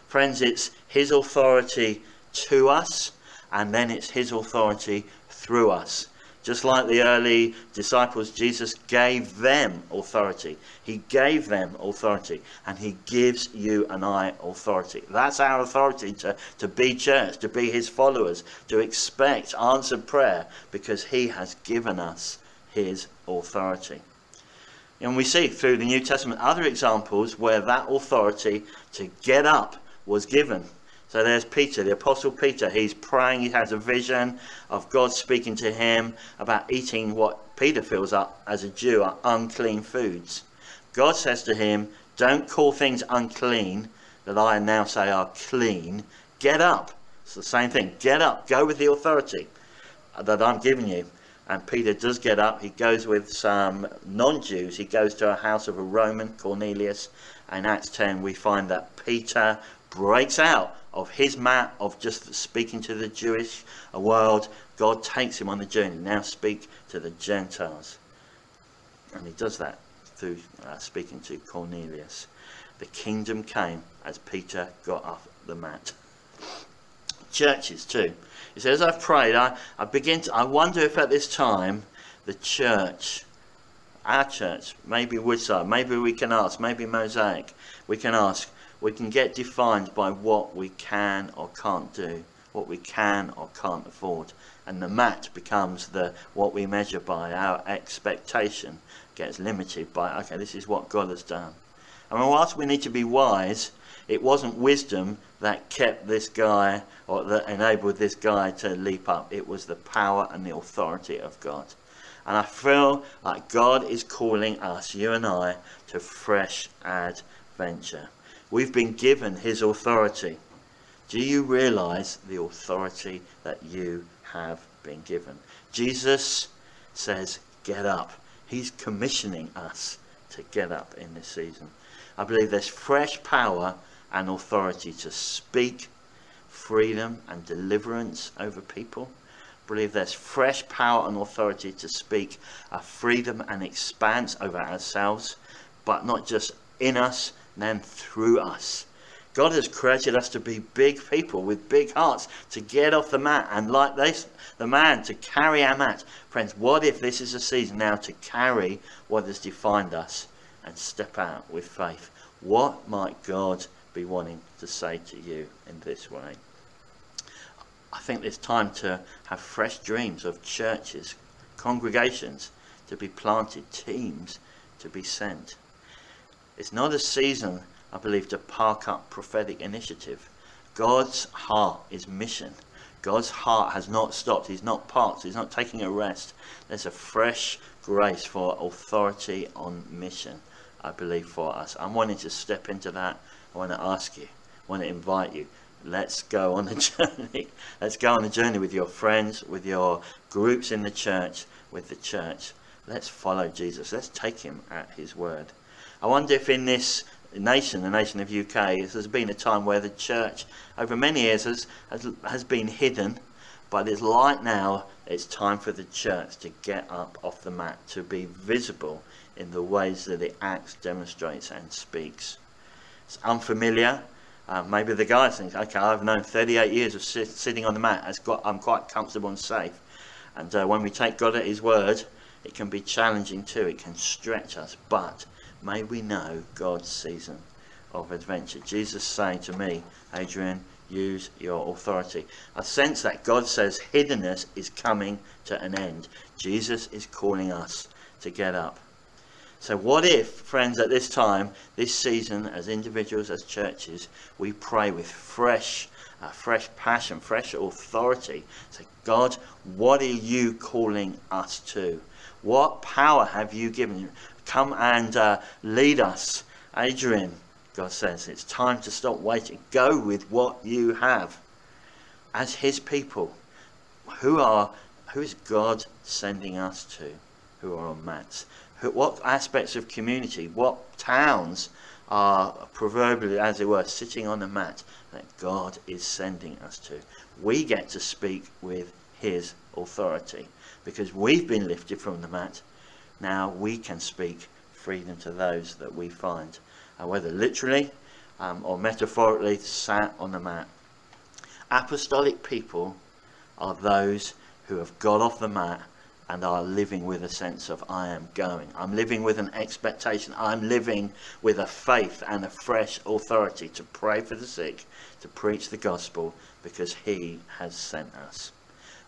Friends, 0.07 0.41
it's 0.41 0.71
His 0.87 1.11
authority 1.11 2.03
to 2.47 2.69
us, 2.69 3.11
and 3.51 3.75
then 3.75 3.91
it's 3.91 4.11
His 4.11 4.31
authority 4.31 5.07
through 5.29 5.71
us. 5.71 6.07
Just 6.47 6.63
like 6.63 6.87
the 6.87 7.01
early 7.01 7.55
disciples, 7.73 8.31
Jesus 8.31 8.73
gave 8.87 9.37
them 9.39 9.83
authority. 9.91 10.55
He 10.81 11.01
gave 11.09 11.49
them 11.49 11.75
authority, 11.77 12.41
and 12.65 12.79
He 12.79 12.95
gives 13.05 13.53
you 13.53 13.85
and 13.89 14.05
I 14.05 14.31
authority. 14.41 15.03
That's 15.09 15.41
our 15.41 15.59
authority 15.59 16.13
to, 16.13 16.37
to 16.59 16.69
be 16.69 16.95
church, 16.95 17.39
to 17.39 17.49
be 17.49 17.69
His 17.69 17.89
followers, 17.89 18.45
to 18.69 18.79
expect 18.79 19.55
answered 19.61 20.07
prayer, 20.07 20.47
because 20.71 21.03
He 21.03 21.27
has 21.27 21.55
given 21.65 21.99
us 21.99 22.37
His 22.71 23.07
authority. 23.27 23.99
And 25.01 25.17
we 25.17 25.25
see 25.25 25.49
through 25.49 25.75
the 25.75 25.85
New 25.85 25.99
Testament 25.99 26.39
other 26.39 26.63
examples 26.63 27.37
where 27.37 27.59
that 27.59 27.87
authority 27.89 28.63
to 28.93 29.09
get 29.21 29.45
up 29.45 29.75
was 30.05 30.25
given. 30.25 30.63
So 31.17 31.23
there's 31.23 31.45
Peter, 31.45 31.81
the 31.81 31.93
Apostle 31.93 32.29
Peter. 32.29 32.69
He's 32.69 32.93
praying, 32.93 33.41
he 33.41 33.49
has 33.49 33.71
a 33.71 33.77
vision 33.77 34.37
of 34.69 34.87
God 34.91 35.11
speaking 35.11 35.55
to 35.55 35.73
him 35.73 36.13
about 36.37 36.71
eating 36.71 37.15
what 37.15 37.55
Peter 37.55 37.81
feels 37.81 38.13
up 38.13 38.43
as 38.45 38.63
a 38.63 38.69
Jew 38.69 39.01
are 39.01 39.15
unclean 39.23 39.81
foods. 39.81 40.43
God 40.93 41.15
says 41.15 41.41
to 41.45 41.55
him, 41.55 41.89
Don't 42.17 42.47
call 42.47 42.71
things 42.71 43.01
unclean 43.09 43.89
that 44.25 44.37
I 44.37 44.59
now 44.59 44.83
say 44.83 45.09
are 45.09 45.31
clean. 45.33 46.03
Get 46.37 46.61
up. 46.61 46.91
It's 47.23 47.33
the 47.33 47.41
same 47.41 47.71
thing. 47.71 47.95
Get 47.97 48.21
up. 48.21 48.47
Go 48.47 48.63
with 48.67 48.77
the 48.77 48.91
authority 48.91 49.47
that 50.21 50.39
I'm 50.39 50.59
giving 50.59 50.87
you. 50.87 51.07
And 51.49 51.65
Peter 51.65 51.93
does 51.93 52.19
get 52.19 52.37
up. 52.37 52.61
He 52.61 52.69
goes 52.69 53.07
with 53.07 53.31
some 53.31 53.87
non 54.05 54.43
Jews. 54.43 54.77
He 54.77 54.85
goes 54.85 55.15
to 55.15 55.31
a 55.31 55.35
house 55.35 55.67
of 55.67 55.79
a 55.79 55.81
Roman, 55.81 56.33
Cornelius. 56.33 57.09
In 57.51 57.65
Acts 57.65 57.89
10, 57.89 58.21
we 58.21 58.33
find 58.33 58.69
that 58.69 59.03
Peter 59.03 59.57
breaks 59.89 60.39
out 60.39 60.75
of 60.93 61.09
his 61.11 61.37
mat 61.37 61.73
of 61.79 61.99
just 61.99 62.33
speaking 62.33 62.81
to 62.81 62.95
the 62.95 63.07
Jewish 63.07 63.63
world, 63.93 64.49
God 64.77 65.03
takes 65.03 65.39
him 65.39 65.49
on 65.49 65.59
the 65.59 65.65
journey. 65.65 65.95
Now 65.95 66.21
speak 66.21 66.69
to 66.89 66.99
the 66.99 67.11
Gentiles. 67.11 67.97
And 69.13 69.25
he 69.25 69.33
does 69.33 69.57
that 69.57 69.79
through 70.15 70.37
uh, 70.65 70.77
speaking 70.77 71.19
to 71.21 71.37
Cornelius. 71.37 72.27
The 72.79 72.85
kingdom 72.87 73.43
came 73.43 73.83
as 74.05 74.17
Peter 74.17 74.69
got 74.85 75.03
off 75.03 75.27
the 75.45 75.55
mat. 75.55 75.93
Churches 77.31 77.85
too. 77.85 78.13
He 78.53 78.59
says, 78.59 78.81
I've 78.81 78.99
prayed, 78.99 79.35
I, 79.35 79.57
I 79.77 79.85
begin 79.85 80.21
to, 80.21 80.33
I 80.33 80.43
wonder 80.43 80.79
if 80.79 80.97
at 80.97 81.09
this 81.09 81.33
time 81.33 81.83
the 82.25 82.33
church, 82.33 83.23
our 84.05 84.23
church, 84.23 84.75
maybe 84.85 85.17
Woodside, 85.17 85.67
maybe 85.67 85.95
we 85.95 86.13
can 86.13 86.31
ask, 86.31 86.59
maybe 86.59 86.85
Mosaic, 86.85 87.53
we 87.87 87.97
can 87.97 88.15
ask, 88.15 88.49
we 88.79 88.91
can 88.91 89.09
get 89.09 89.35
defined 89.35 89.93
by 89.95 90.11
what 90.11 90.55
we 90.55 90.69
can 90.69 91.31
or 91.35 91.49
can't 91.49 91.93
do, 91.93 92.23
what 92.53 92.67
we 92.67 92.77
can 92.77 93.31
or 93.35 93.49
can't 93.59 93.87
afford. 93.87 94.33
and 94.65 94.81
the 94.81 94.87
mat 94.89 95.29
becomes 95.33 95.87
the 95.87 96.13
what 96.33 96.53
we 96.53 96.65
measure 96.65 96.99
by. 96.99 97.31
Our 97.31 97.63
expectation 97.65 98.79
gets 99.15 99.39
limited 99.39 99.93
by 99.93 100.19
okay, 100.19 100.37
this 100.37 100.53
is 100.53 100.67
what 100.67 100.89
God 100.89 101.09
has 101.09 101.23
done. 101.23 101.53
And 102.11 102.19
whilst 102.19 102.57
we 102.57 102.65
need 102.65 102.81
to 102.83 102.89
be 102.89 103.03
wise, 103.03 103.71
it 104.07 104.21
wasn't 104.21 104.55
wisdom 104.55 105.17
that 105.39 105.69
kept 105.69 106.07
this 106.07 106.29
guy 106.29 106.83
or 107.07 107.23
that 107.23 107.49
enabled 107.49 107.97
this 107.97 108.15
guy 108.15 108.51
to 108.51 108.69
leap 108.69 109.09
up. 109.09 109.33
It 109.33 109.47
was 109.47 109.65
the 109.65 109.75
power 109.75 110.27
and 110.31 110.45
the 110.45 110.55
authority 110.55 111.19
of 111.19 111.39
God. 111.39 111.65
And 112.25 112.35
I 112.35 112.43
feel 112.43 113.03
like 113.23 113.49
God 113.49 113.83
is 113.85 114.03
calling 114.03 114.59
us, 114.59 114.93
you 114.93 115.13
and 115.13 115.25
I, 115.25 115.55
to 115.87 115.99
fresh 115.99 116.69
adventure. 116.83 118.09
We've 118.49 118.71
been 118.71 118.93
given 118.93 119.35
His 119.35 119.61
authority. 119.61 120.37
Do 121.09 121.19
you 121.19 121.43
realize 121.43 122.17
the 122.27 122.41
authority 122.41 123.21
that 123.43 123.63
you 123.63 124.05
have 124.31 124.61
been 124.83 125.01
given? 125.01 125.37
Jesus 125.71 126.47
says, 126.93 127.39
Get 127.63 127.85
up. 127.85 128.13
He's 128.45 128.71
commissioning 128.71 129.51
us 129.55 129.97
to 130.29 130.43
get 130.51 130.71
up 130.71 130.93
in 130.97 131.13
this 131.13 131.27
season. 131.27 131.69
I 132.17 132.23
believe 132.23 132.49
there's 132.49 132.67
fresh 132.67 133.21
power 133.23 133.75
and 134.11 134.29
authority 134.29 134.93
to 134.93 135.11
speak 135.11 135.89
freedom 136.47 137.21
and 137.27 137.45
deliverance 137.45 138.31
over 138.39 138.61
people. 138.61 139.11
I 139.65 139.67
believe 139.67 139.91
there's 139.91 140.13
fresh 140.13 140.67
power 140.69 141.07
and 141.07 141.17
authority 141.17 141.73
to 141.73 141.89
speak 141.89 142.39
a 142.71 142.79
freedom 142.79 143.43
and 143.47 143.61
expanse 143.61 144.37
over 144.39 144.57
ourselves, 144.57 145.35
but 145.83 146.05
not 146.05 146.25
just 146.25 146.53
in 146.79 146.95
us, 146.95 147.33
then 147.61 147.79
through 147.79 148.39
us. 148.39 148.85
God 149.33 149.51
has 149.51 149.67
created 149.67 150.15
us 150.15 150.29
to 150.29 150.39
be 150.39 150.59
big 150.59 150.99
people 151.11 151.43
with 151.43 151.69
big 151.69 151.93
hearts, 151.93 152.27
to 152.49 152.59
get 152.59 152.93
off 152.93 153.11
the 153.11 153.19
mat 153.19 153.47
and, 153.51 153.69
like 153.69 153.95
this, 153.95 154.25
the 154.57 154.65
man, 154.65 155.03
to 155.03 155.13
carry 155.13 155.63
our 155.63 155.77
mat. 155.77 156.03
Friends, 156.29 156.57
what 156.57 156.83
if 156.83 156.99
this 156.99 157.21
is 157.21 157.35
a 157.35 157.39
season 157.39 157.77
now 157.77 157.95
to 157.97 158.13
carry 158.13 158.79
what 159.07 159.25
has 159.25 159.37
defined 159.37 159.93
us 159.93 160.27
and 160.65 160.75
step 160.75 161.19
out 161.19 161.47
with 161.51 161.67
faith? 161.67 162.09
What 162.41 162.89
might 162.89 163.21
God 163.23 163.67
be 163.93 164.05
wanting 164.05 164.41
to 164.59 164.65
say 164.65 164.99
to 165.05 165.19
you 165.19 165.47
in 165.67 165.79
this 165.81 166.09
way? 166.09 166.33
I 167.93 167.99
think 167.99 168.23
it's 168.23 168.37
time 168.37 168.71
to 168.75 168.99
have 169.25 169.39
fresh 169.39 169.77
dreams 169.79 170.25
of 170.25 170.41
churches, 170.41 171.15
congregations 171.57 172.51
to 172.87 172.97
be 172.97 173.07
planted, 173.07 173.71
teams 173.71 174.39
to 174.79 174.89
be 174.89 175.03
sent. 175.03 175.57
It's 176.57 176.73
not 176.73 176.93
a 176.93 176.99
season 176.99 177.63
I 177.89 177.99
believe, 177.99 178.27
to 178.29 178.37
park 178.37 178.89
up 178.89 179.09
prophetic 179.09 179.61
initiative. 179.61 180.29
God's 180.75 181.23
heart 181.31 181.79
is 181.89 182.05
mission. 182.05 182.53
God's 183.01 183.29
heart 183.29 183.73
has 183.73 183.87
not 183.87 184.13
stopped. 184.13 184.47
He's 184.47 184.61
not 184.61 184.89
parked. 184.89 185.23
He's 185.23 185.35
not 185.35 185.51
taking 185.51 185.81
a 185.81 185.89
rest. 185.89 186.33
There's 186.67 186.85
a 186.85 186.91
fresh 186.91 187.57
grace 187.81 188.25
for 188.25 188.57
authority 188.59 189.47
on 189.55 189.85
mission, 189.89 190.41
I 190.81 190.91
believe, 190.91 191.27
for 191.27 191.55
us. 191.55 191.77
I'm 191.79 191.93
wanting 191.93 192.17
to 192.17 192.29
step 192.29 192.67
into 192.67 192.91
that. 192.91 193.17
I 193.55 193.57
want 193.57 193.71
to 193.71 193.81
ask 193.81 194.17
you, 194.17 194.27
I 194.27 194.67
want 194.67 194.83
to 194.83 194.89
invite 194.89 195.33
you. 195.33 195.47
Let's 195.85 196.23
go 196.23 196.55
on 196.55 196.67
a 196.67 196.75
journey. 196.75 197.47
Let's 197.79 197.95
go 197.95 198.15
on 198.15 198.25
a 198.25 198.29
journey 198.29 198.59
with 198.59 198.73
your 198.73 198.87
friends, 198.87 199.43
with 199.43 199.65
your 199.65 200.01
groups 200.29 200.73
in 200.73 200.83
the 200.83 200.91
church, 200.91 201.45
with 201.71 201.87
the 201.87 201.95
church. 201.95 202.51
Let's 202.85 203.07
follow 203.07 203.47
Jesus. 203.47 203.93
Let's 203.93 204.09
take 204.09 204.41
him 204.41 204.59
at 204.69 204.89
his 204.97 205.15
word. 205.15 205.47
I 206.01 206.05
wonder 206.05 206.35
if 206.35 206.47
in 206.47 206.65
this 206.65 207.03
nation, 207.35 207.81
the 207.81 207.89
nation 207.89 208.19
of 208.19 208.31
UK, 208.31 208.53
there's 208.91 209.07
been 209.07 209.29
a 209.29 209.33
time 209.33 209.65
where 209.65 209.79
the 209.79 209.89
church, 209.89 210.45
over 210.77 210.95
many 210.95 211.21
years, 211.21 211.45
has, 211.45 211.65
has, 211.89 212.07
has 212.23 212.43
been 212.43 212.67
hidden. 212.67 213.19
But 213.69 213.87
it's 213.87 214.01
like 214.01 214.43
now, 214.43 214.85
it's 215.07 215.25
time 215.25 215.57
for 215.57 215.71
the 215.71 215.83
church 215.85 216.37
to 216.37 216.49
get 216.61 216.85
up 216.89 217.17
off 217.23 217.41
the 217.41 217.51
mat, 217.51 217.79
to 217.89 218.03
be 218.03 218.25
visible 218.25 219.01
in 219.35 219.51
the 219.51 219.61
ways 219.61 220.05
that 220.05 220.21
it 220.21 220.35
acts, 220.41 220.75
demonstrates, 220.75 221.51
and 221.51 221.71
speaks. 221.71 222.37
It's 223.05 223.17
unfamiliar. 223.23 224.03
Uh, 224.47 224.63
maybe 224.63 224.93
the 224.93 225.05
guy 225.05 225.29
thinks, 225.29 225.55
okay, 225.55 225.79
I've 225.79 226.03
known 226.03 226.23
38 226.23 226.71
years 226.71 226.95
of 226.95 227.03
sit- 227.03 227.27
sitting 227.27 227.65
on 227.65 227.73
the 227.73 227.79
mat. 227.79 228.19
Got, 228.23 228.41
I'm 228.45 228.59
quite 228.59 228.87
comfortable 228.87 229.29
and 229.29 229.39
safe. 229.39 229.77
And 230.35 230.53
uh, 230.55 230.65
when 230.65 230.83
we 230.83 230.89
take 230.89 231.17
God 231.17 231.35
at 231.35 231.45
His 231.45 231.61
word, 231.61 232.03
it 232.43 232.53
can 232.53 232.69
be 232.69 232.81
challenging 232.81 233.43
too. 233.43 233.67
It 233.67 233.79
can 233.79 233.95
stretch 233.95 234.57
us. 234.57 234.77
But 234.87 235.25
may 235.61 235.83
we 235.83 236.01
know 236.01 236.43
God's 236.55 236.89
season 236.89 237.37
of 237.93 238.11
adventure. 238.11 238.59
Jesus 238.59 239.03
saying 239.03 239.39
to 239.39 239.57
me, 239.57 239.83
Adrian, 240.13 240.63
use 240.89 241.29
your 241.39 241.73
authority. 241.73 242.25
I 242.55 242.63
sense 242.63 243.01
that 243.01 243.23
God 243.23 243.47
says 243.47 243.79
hiddenness 243.93 244.45
is 244.55 244.69
coming 244.69 245.19
to 245.45 245.61
an 245.61 245.77
end. 245.77 246.07
Jesus 246.37 246.87
is 246.87 247.05
calling 247.07 247.51
us 247.51 247.87
to 248.21 248.29
get 248.29 248.55
up. 248.55 248.79
So, 249.59 249.75
what 249.75 250.05
if, 250.05 250.29
friends, 250.29 250.79
at 250.79 250.89
this 250.89 251.09
time, 251.09 251.49
this 251.75 251.93
season, 251.93 252.45
as 252.45 252.67
individuals, 252.67 253.31
as 253.31 253.43
churches, 253.43 254.07
we 254.37 254.53
pray 254.53 254.91
with 254.91 255.09
fresh, 255.11 255.89
uh, 256.21 256.29
fresh 256.29 256.69
passion, 256.75 257.19
fresh 257.19 257.55
authority? 257.55 258.43
Say, 258.69 258.85
God, 259.03 259.35
what 259.75 260.01
are 260.01 260.05
you 260.05 260.53
calling 260.53 261.19
us 261.31 261.59
to? 261.71 261.99
What 262.43 262.83
power 262.83 263.25
have 263.25 263.53
you 263.53 263.71
given? 263.71 264.09
Come 264.47 264.73
and 264.73 265.15
uh, 265.15 265.41
lead 265.61 265.99
us. 265.99 266.43
Adrian, 266.75 267.35
God 267.75 267.91
says, 267.91 268.27
it's 268.27 268.43
time 268.45 268.81
to 268.81 268.91
stop 268.91 269.19
waiting. 269.19 269.59
Go 269.71 269.99
with 269.99 270.31
what 270.31 270.65
you 270.65 270.95
have. 270.95 271.37
As 272.33 272.55
his 272.55 272.79
people, 272.79 273.35
who 274.19 274.39
are 274.39 274.71
who 275.13 275.21
is 275.21 275.33
God 275.33 275.85
sending 276.03 276.57
us 276.57 276.83
to 276.97 277.11
who 277.61 277.75
are 277.75 277.87
on 277.87 278.05
mats? 278.05 278.45
Who, 278.79 278.91
what 278.91 279.19
aspects 279.23 279.75
of 279.75 279.87
community, 279.87 280.47
what 280.47 280.97
towns 280.97 281.69
are 282.09 282.67
proverbially, 282.73 283.39
as 283.39 283.59
it 283.59 283.67
were, 283.67 283.83
sitting 283.83 284.27
on 284.27 284.39
the 284.39 284.47
mat 284.47 284.83
that 285.11 285.25
God 285.37 285.77
is 285.87 286.03
sending 286.05 286.57
us 286.59 286.77
to? 286.79 286.99
We 287.41 287.63
get 287.63 287.89
to 287.89 287.99
speak 287.99 288.45
with 288.61 288.93
his 289.19 289.53
authority 289.75 290.47
because 290.85 291.13
we've 291.13 291.47
been 291.47 291.67
lifted 291.67 291.99
from 291.99 292.21
the 292.21 292.27
mat 292.27 292.61
now 293.19 293.49
we 293.49 293.77
can 293.77 293.99
speak 293.99 294.47
freedom 294.73 295.17
to 295.17 295.31
those 295.31 295.75
that 295.75 295.95
we 295.95 296.09
find, 296.09 296.59
uh, 296.99 297.07
whether 297.07 297.29
literally 297.29 297.91
um, 298.39 298.63
or 298.63 298.77
metaphorically 298.77 299.57
sat 299.57 300.13
on 300.19 300.31
the 300.31 300.39
mat. 300.39 300.67
Apostolic 301.69 302.43
people 302.43 302.95
are 303.57 303.73
those 303.73 304.33
who 304.67 304.77
have 304.77 304.97
got 304.99 305.21
off 305.21 305.39
the 305.39 305.47
mat 305.47 305.81
and 306.29 306.43
are 306.43 306.61
living 306.61 307.05
with 307.05 307.23
a 307.23 307.29
sense 307.29 307.69
of 307.69 307.83
I 307.89 308.09
am 308.09 308.27
going. 308.33 308.67
I'm 308.75 308.95
living 308.95 309.23
with 309.23 309.39
an 309.39 309.49
expectation. 309.53 310.33
I'm 310.37 310.67
living 310.67 311.13
with 311.41 311.57
a 311.57 311.65
faith 311.65 312.21
and 312.27 312.43
a 312.43 312.49
fresh 312.49 312.99
authority 313.05 313.69
to 313.69 313.83
pray 313.83 314.21
for 314.21 314.35
the 314.35 314.45
sick, 314.45 314.85
to 315.21 315.27
preach 315.27 315.69
the 315.69 315.77
gospel, 315.77 316.33
because 316.63 316.95
He 317.05 317.39
has 317.59 317.75
sent 317.75 318.13
us. 318.15 318.51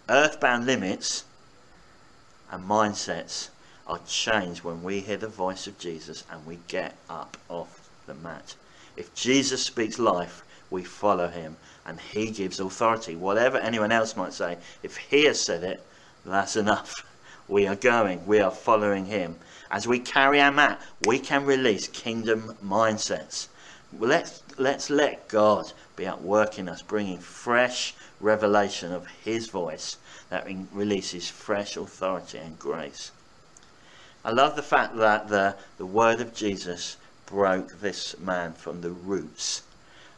Earthbound 0.07 0.65
limits 0.65 1.25
and 2.51 2.67
mindsets 2.67 3.49
are 3.89 3.99
changed 4.07 4.63
when 4.63 4.83
we 4.83 4.99
hear 4.99 5.17
the 5.17 5.27
voice 5.27 5.65
of 5.65 5.79
Jesus 5.79 6.23
and 6.31 6.45
we 6.45 6.59
get 6.67 6.95
up 7.09 7.37
off 7.49 7.89
the 8.05 8.13
mat. 8.13 8.55
If 8.95 9.15
Jesus 9.15 9.63
speaks 9.63 9.97
life, 9.97 10.43
we 10.69 10.83
follow 10.83 11.27
him 11.27 11.57
and 11.87 11.99
he 11.99 12.29
gives 12.29 12.59
authority. 12.59 13.15
Whatever 13.15 13.57
anyone 13.57 13.91
else 13.91 14.15
might 14.15 14.33
say, 14.33 14.59
if 14.83 14.97
he 14.97 15.23
has 15.25 15.41
said 15.41 15.63
it, 15.63 15.83
that's 16.25 16.55
enough. 16.55 17.03
We 17.47 17.65
are 17.65 17.75
going, 17.75 18.27
we 18.27 18.39
are 18.41 18.51
following 18.51 19.05
him. 19.05 19.37
As 19.71 19.87
we 19.87 19.97
carry 19.97 20.39
our 20.39 20.51
mat, 20.51 20.79
we 21.07 21.17
can 21.17 21.47
release 21.47 21.87
kingdom 21.87 22.55
mindsets. 22.63 23.47
Let's, 23.91 24.43
let's 24.59 24.91
let 24.91 25.27
God 25.27 25.73
be 25.95 26.05
at 26.05 26.21
work 26.21 26.59
in 26.59 26.69
us, 26.69 26.83
bringing 26.83 27.17
fresh 27.17 27.95
revelation 28.19 28.91
of 28.91 29.07
his 29.07 29.47
voice 29.47 29.97
that 30.29 30.47
releases 30.71 31.27
fresh 31.27 31.75
authority 31.75 32.37
and 32.37 32.59
grace. 32.59 33.11
I 34.23 34.31
love 34.31 34.57
the 34.57 34.61
fact 34.61 34.97
that 34.97 35.29
the, 35.29 35.55
the 35.77 35.85
word 35.85 36.19
of 36.19 36.33
Jesus 36.33 36.97
broke 37.25 37.79
this 37.79 38.19
man 38.19 38.51
from 38.51 38.81
the 38.81 38.89
roots. 38.89 39.63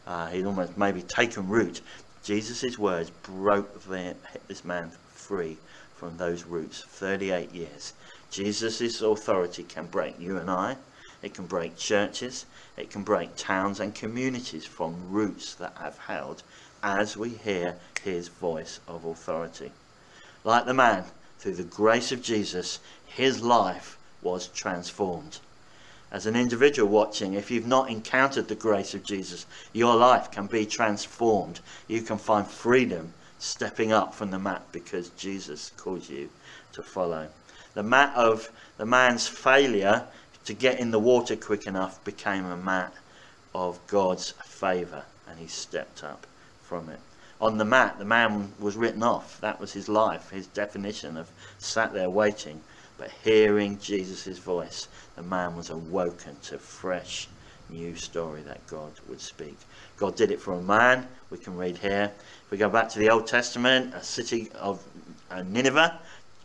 Uh, 0.06 0.26
he'd 0.26 0.44
almost 0.44 0.76
maybe 0.76 1.02
taken 1.02 1.48
root. 1.48 1.80
Jesus' 2.24 2.76
words 2.76 3.10
broke 3.10 3.84
the, 3.84 4.16
this 4.48 4.64
man 4.64 4.90
free 5.14 5.56
from 5.94 6.16
those 6.16 6.44
roots. 6.44 6.82
38 6.82 7.52
years. 7.52 7.92
Jesus' 8.30 9.00
authority 9.00 9.62
can 9.62 9.86
break 9.86 10.18
you 10.18 10.36
and 10.36 10.50
I. 10.50 10.76
It 11.22 11.34
can 11.34 11.46
break 11.46 11.76
churches. 11.76 12.44
It 12.76 12.90
can 12.90 13.04
break 13.04 13.36
towns 13.36 13.78
and 13.78 13.94
communities 13.94 14.66
from 14.66 15.12
roots 15.12 15.54
that 15.54 15.76
have 15.78 15.98
held 15.98 16.42
as 16.82 17.16
we 17.16 17.28
hear 17.28 17.76
his 18.02 18.26
voice 18.26 18.80
of 18.88 19.04
authority. 19.04 19.70
Like 20.42 20.66
the 20.66 20.74
man, 20.74 21.04
through 21.38 21.54
the 21.54 21.62
grace 21.62 22.10
of 22.10 22.22
Jesus, 22.22 22.78
his 23.14 23.42
life 23.42 23.98
was 24.22 24.48
transformed. 24.48 25.38
As 26.10 26.26
an 26.26 26.36
individual 26.36 26.88
watching, 26.88 27.34
if 27.34 27.50
you've 27.50 27.66
not 27.66 27.90
encountered 27.90 28.48
the 28.48 28.54
grace 28.54 28.94
of 28.94 29.04
Jesus, 29.04 29.46
your 29.72 29.96
life 29.96 30.30
can 30.30 30.46
be 30.46 30.66
transformed. 30.66 31.60
You 31.88 32.02
can 32.02 32.18
find 32.18 32.46
freedom 32.46 33.14
stepping 33.38 33.92
up 33.92 34.14
from 34.14 34.30
the 34.30 34.38
mat 34.38 34.62
because 34.72 35.08
Jesus 35.10 35.72
calls 35.76 36.08
you 36.08 36.30
to 36.72 36.82
follow. 36.82 37.28
The 37.74 37.82
mat 37.82 38.14
of 38.14 38.50
the 38.76 38.86
man's 38.86 39.26
failure 39.26 40.06
to 40.44 40.54
get 40.54 40.78
in 40.78 40.90
the 40.90 40.98
water 40.98 41.36
quick 41.36 41.66
enough 41.66 42.02
became 42.04 42.44
a 42.44 42.56
mat 42.56 42.92
of 43.54 43.78
God's 43.86 44.32
favour, 44.44 45.04
and 45.28 45.38
he 45.38 45.46
stepped 45.46 46.04
up 46.04 46.26
from 46.62 46.88
it. 46.88 47.00
On 47.40 47.58
the 47.58 47.64
mat, 47.64 47.98
the 47.98 48.04
man 48.04 48.52
was 48.60 48.76
written 48.76 49.02
off. 49.02 49.40
That 49.40 49.58
was 49.58 49.72
his 49.72 49.88
life, 49.88 50.30
his 50.30 50.46
definition 50.46 51.16
of 51.16 51.30
sat 51.58 51.92
there 51.92 52.10
waiting. 52.10 52.60
But 53.02 53.10
hearing 53.24 53.80
Jesus' 53.80 54.38
voice, 54.38 54.86
the 55.16 55.24
man 55.24 55.56
was 55.56 55.70
awoken 55.70 56.36
to 56.44 56.56
fresh 56.56 57.26
new 57.68 57.96
story 57.96 58.42
that 58.42 58.64
God 58.68 58.92
would 59.08 59.20
speak. 59.20 59.58
God 59.96 60.14
did 60.14 60.30
it 60.30 60.40
for 60.40 60.52
a 60.52 60.62
man. 60.62 61.08
We 61.28 61.38
can 61.38 61.56
read 61.56 61.78
here. 61.78 62.12
If 62.44 62.50
we 62.52 62.58
go 62.58 62.68
back 62.68 62.88
to 62.90 63.00
the 63.00 63.10
Old 63.10 63.26
Testament, 63.26 63.92
a 63.92 64.04
city 64.04 64.52
of 64.54 64.80
uh, 65.32 65.42
Nineveh, 65.42 65.98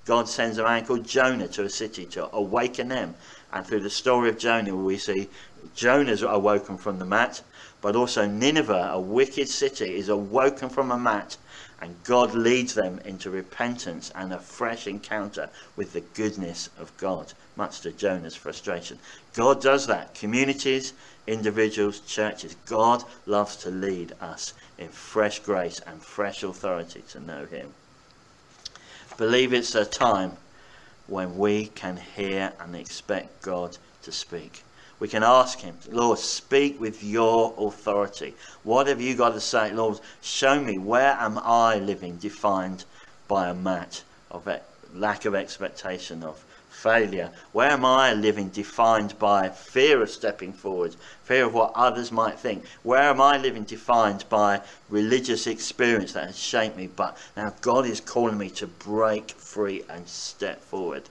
God 0.05 0.27
sends 0.27 0.57
a 0.57 0.63
man 0.63 0.83
called 0.83 1.05
Jonah 1.05 1.47
to 1.49 1.63
a 1.63 1.69
city 1.69 2.05
to 2.05 2.35
awaken 2.35 2.87
them. 2.87 3.13
And 3.53 3.63
through 3.63 3.81
the 3.81 3.91
story 3.91 4.29
of 4.29 4.39
Jonah, 4.39 4.75
we 4.75 4.97
see 4.97 5.29
Jonah's 5.75 6.23
awoken 6.23 6.79
from 6.79 6.97
the 6.97 7.05
mat, 7.05 7.43
but 7.81 7.95
also 7.95 8.25
Nineveh, 8.25 8.89
a 8.93 8.99
wicked 8.99 9.47
city, 9.47 9.95
is 9.95 10.09
awoken 10.09 10.69
from 10.69 10.89
a 10.89 10.97
mat, 10.97 11.37
and 11.81 11.95
God 12.03 12.33
leads 12.33 12.73
them 12.73 12.99
into 13.05 13.29
repentance 13.29 14.11
and 14.15 14.33
a 14.33 14.39
fresh 14.39 14.87
encounter 14.87 15.49
with 15.75 15.93
the 15.93 16.01
goodness 16.01 16.69
of 16.79 16.95
God, 16.97 17.33
much 17.55 17.81
to 17.81 17.91
Jonah's 17.91 18.35
frustration. 18.35 18.99
God 19.33 19.61
does 19.61 19.87
that. 19.87 20.15
Communities, 20.15 20.93
individuals, 21.27 21.99
churches. 22.01 22.55
God 22.65 23.03
loves 23.25 23.55
to 23.57 23.69
lead 23.69 24.13
us 24.21 24.53
in 24.77 24.89
fresh 24.89 25.39
grace 25.39 25.79
and 25.85 26.01
fresh 26.01 26.43
authority 26.43 27.03
to 27.09 27.19
know 27.19 27.45
Him 27.45 27.73
believe 29.17 29.51
it's 29.51 29.73
a 29.73 29.83
time 29.83 30.31
when 31.07 31.37
we 31.37 31.67
can 31.67 31.97
hear 31.97 32.53
and 32.59 32.75
expect 32.75 33.41
God 33.41 33.77
to 34.03 34.11
speak. 34.11 34.63
We 34.99 35.07
can 35.07 35.23
ask 35.23 35.59
Him, 35.59 35.77
Lord, 35.91 36.17
speak 36.17 36.81
with 36.81 37.03
your 37.03 37.53
authority. 37.57 38.33
What 38.63 38.87
have 38.87 38.99
you 38.99 39.15
got 39.15 39.33
to 39.33 39.41
say? 39.41 39.71
Lord, 39.71 39.99
show 40.21 40.59
me 40.59 40.79
where 40.79 41.13
am 41.19 41.37
I 41.37 41.77
living 41.77 42.17
defined 42.17 42.83
by 43.27 43.49
a 43.49 43.53
mat 43.53 44.03
of 44.31 44.47
lack 44.93 45.25
of 45.25 45.35
expectation, 45.35 46.23
of 46.23 46.43
failure? 46.69 47.31
Where 47.51 47.69
am 47.69 47.85
I 47.85 48.13
living 48.13 48.49
defined 48.49 49.19
by 49.19 49.49
fear 49.49 50.01
of 50.01 50.09
stepping 50.09 50.53
forward, 50.53 50.95
fear 51.23 51.45
of 51.45 51.53
what 51.53 51.73
others 51.75 52.11
might 52.11 52.39
think? 52.39 52.65
Where 52.81 53.03
am 53.03 53.21
I 53.21 53.37
living 53.37 53.65
defined 53.65 54.25
by 54.29 54.61
religious 54.89 55.45
experience 55.45 56.13
that 56.13 56.27
has 56.27 56.39
shaped 56.39 56.75
me? 56.75 56.87
But 56.87 57.17
now 57.35 57.53
God 57.61 57.85
is 57.85 58.01
calling 58.01 58.37
me 58.39 58.49
to 58.51 58.65
break 58.65 59.29
free 59.31 59.83
and 59.89 60.07
step 60.07 60.63
forward. 60.63 61.09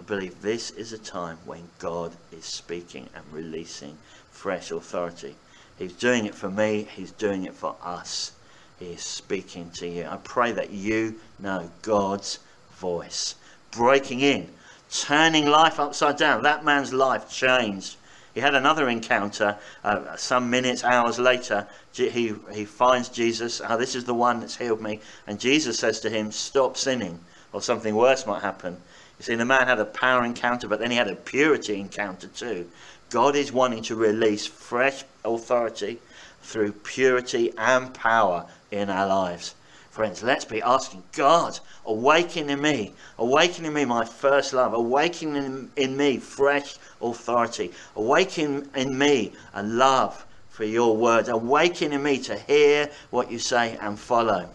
I 0.00 0.02
believe 0.02 0.40
this 0.40 0.70
is 0.70 0.94
a 0.94 0.98
time 0.98 1.36
when 1.44 1.68
God 1.78 2.12
is 2.32 2.46
speaking 2.46 3.10
and 3.14 3.22
releasing 3.30 3.98
fresh 4.30 4.70
authority. 4.70 5.36
He's 5.78 5.92
doing 5.92 6.24
it 6.24 6.34
for 6.34 6.48
me, 6.48 6.88
He's 6.96 7.10
doing 7.10 7.44
it 7.44 7.52
for 7.52 7.76
us. 7.82 8.32
He 8.78 8.92
is 8.92 9.02
speaking 9.02 9.70
to 9.72 9.86
you. 9.86 10.06
I 10.06 10.16
pray 10.16 10.52
that 10.52 10.70
you 10.70 11.20
know 11.38 11.70
God's 11.82 12.38
voice 12.78 13.34
breaking 13.72 14.20
in 14.20 14.48
turning 14.90 15.44
life 15.44 15.78
upside 15.78 16.16
down. 16.16 16.44
That 16.44 16.64
man's 16.64 16.94
life 16.94 17.28
changed. 17.28 17.96
He 18.32 18.40
had 18.40 18.54
another 18.54 18.88
encounter 18.88 19.58
uh, 19.84 20.16
some 20.16 20.48
minutes, 20.48 20.82
hours 20.82 21.18
later. 21.18 21.68
He, 21.92 22.32
he 22.54 22.64
finds 22.64 23.10
Jesus. 23.10 23.60
Oh, 23.68 23.76
this 23.76 23.94
is 23.94 24.04
the 24.04 24.14
one 24.14 24.40
that's 24.40 24.56
healed 24.56 24.80
me. 24.80 25.00
And 25.26 25.38
Jesus 25.38 25.78
says 25.78 26.00
to 26.00 26.08
him, 26.08 26.32
Stop 26.32 26.78
sinning, 26.78 27.20
or 27.52 27.60
something 27.60 27.94
worse 27.94 28.26
might 28.26 28.40
happen. 28.40 28.80
You 29.20 29.24
see, 29.24 29.34
the 29.34 29.44
man 29.44 29.66
had 29.66 29.78
a 29.78 29.84
power 29.84 30.24
encounter, 30.24 30.66
but 30.66 30.78
then 30.78 30.90
he 30.90 30.96
had 30.96 31.08
a 31.08 31.14
purity 31.14 31.78
encounter 31.78 32.28
too. 32.28 32.70
God 33.10 33.36
is 33.36 33.52
wanting 33.52 33.82
to 33.82 33.94
release 33.94 34.46
fresh 34.46 35.04
authority 35.26 35.98
through 36.42 36.72
purity 36.72 37.52
and 37.58 37.92
power 37.92 38.46
in 38.70 38.88
our 38.88 39.06
lives. 39.06 39.54
Friends, 39.90 40.22
let's 40.22 40.46
be 40.46 40.62
asking 40.62 41.02
God, 41.12 41.60
awaken 41.84 42.48
in 42.48 42.62
me, 42.62 42.94
awaken 43.18 43.66
in 43.66 43.74
me 43.74 43.84
my 43.84 44.06
first 44.06 44.54
love, 44.54 44.72
awaken 44.72 45.36
in, 45.36 45.70
in 45.76 45.98
me 45.98 46.16
fresh 46.16 46.76
authority, 47.02 47.72
awaken 47.96 48.70
in 48.74 48.96
me 48.96 49.32
a 49.52 49.62
love 49.62 50.24
for 50.48 50.64
your 50.64 50.96
word, 50.96 51.28
awaken 51.28 51.92
in 51.92 52.02
me 52.02 52.16
to 52.20 52.38
hear 52.38 52.88
what 53.10 53.30
you 53.30 53.38
say 53.38 53.76
and 53.82 53.98
follow. 53.98 54.48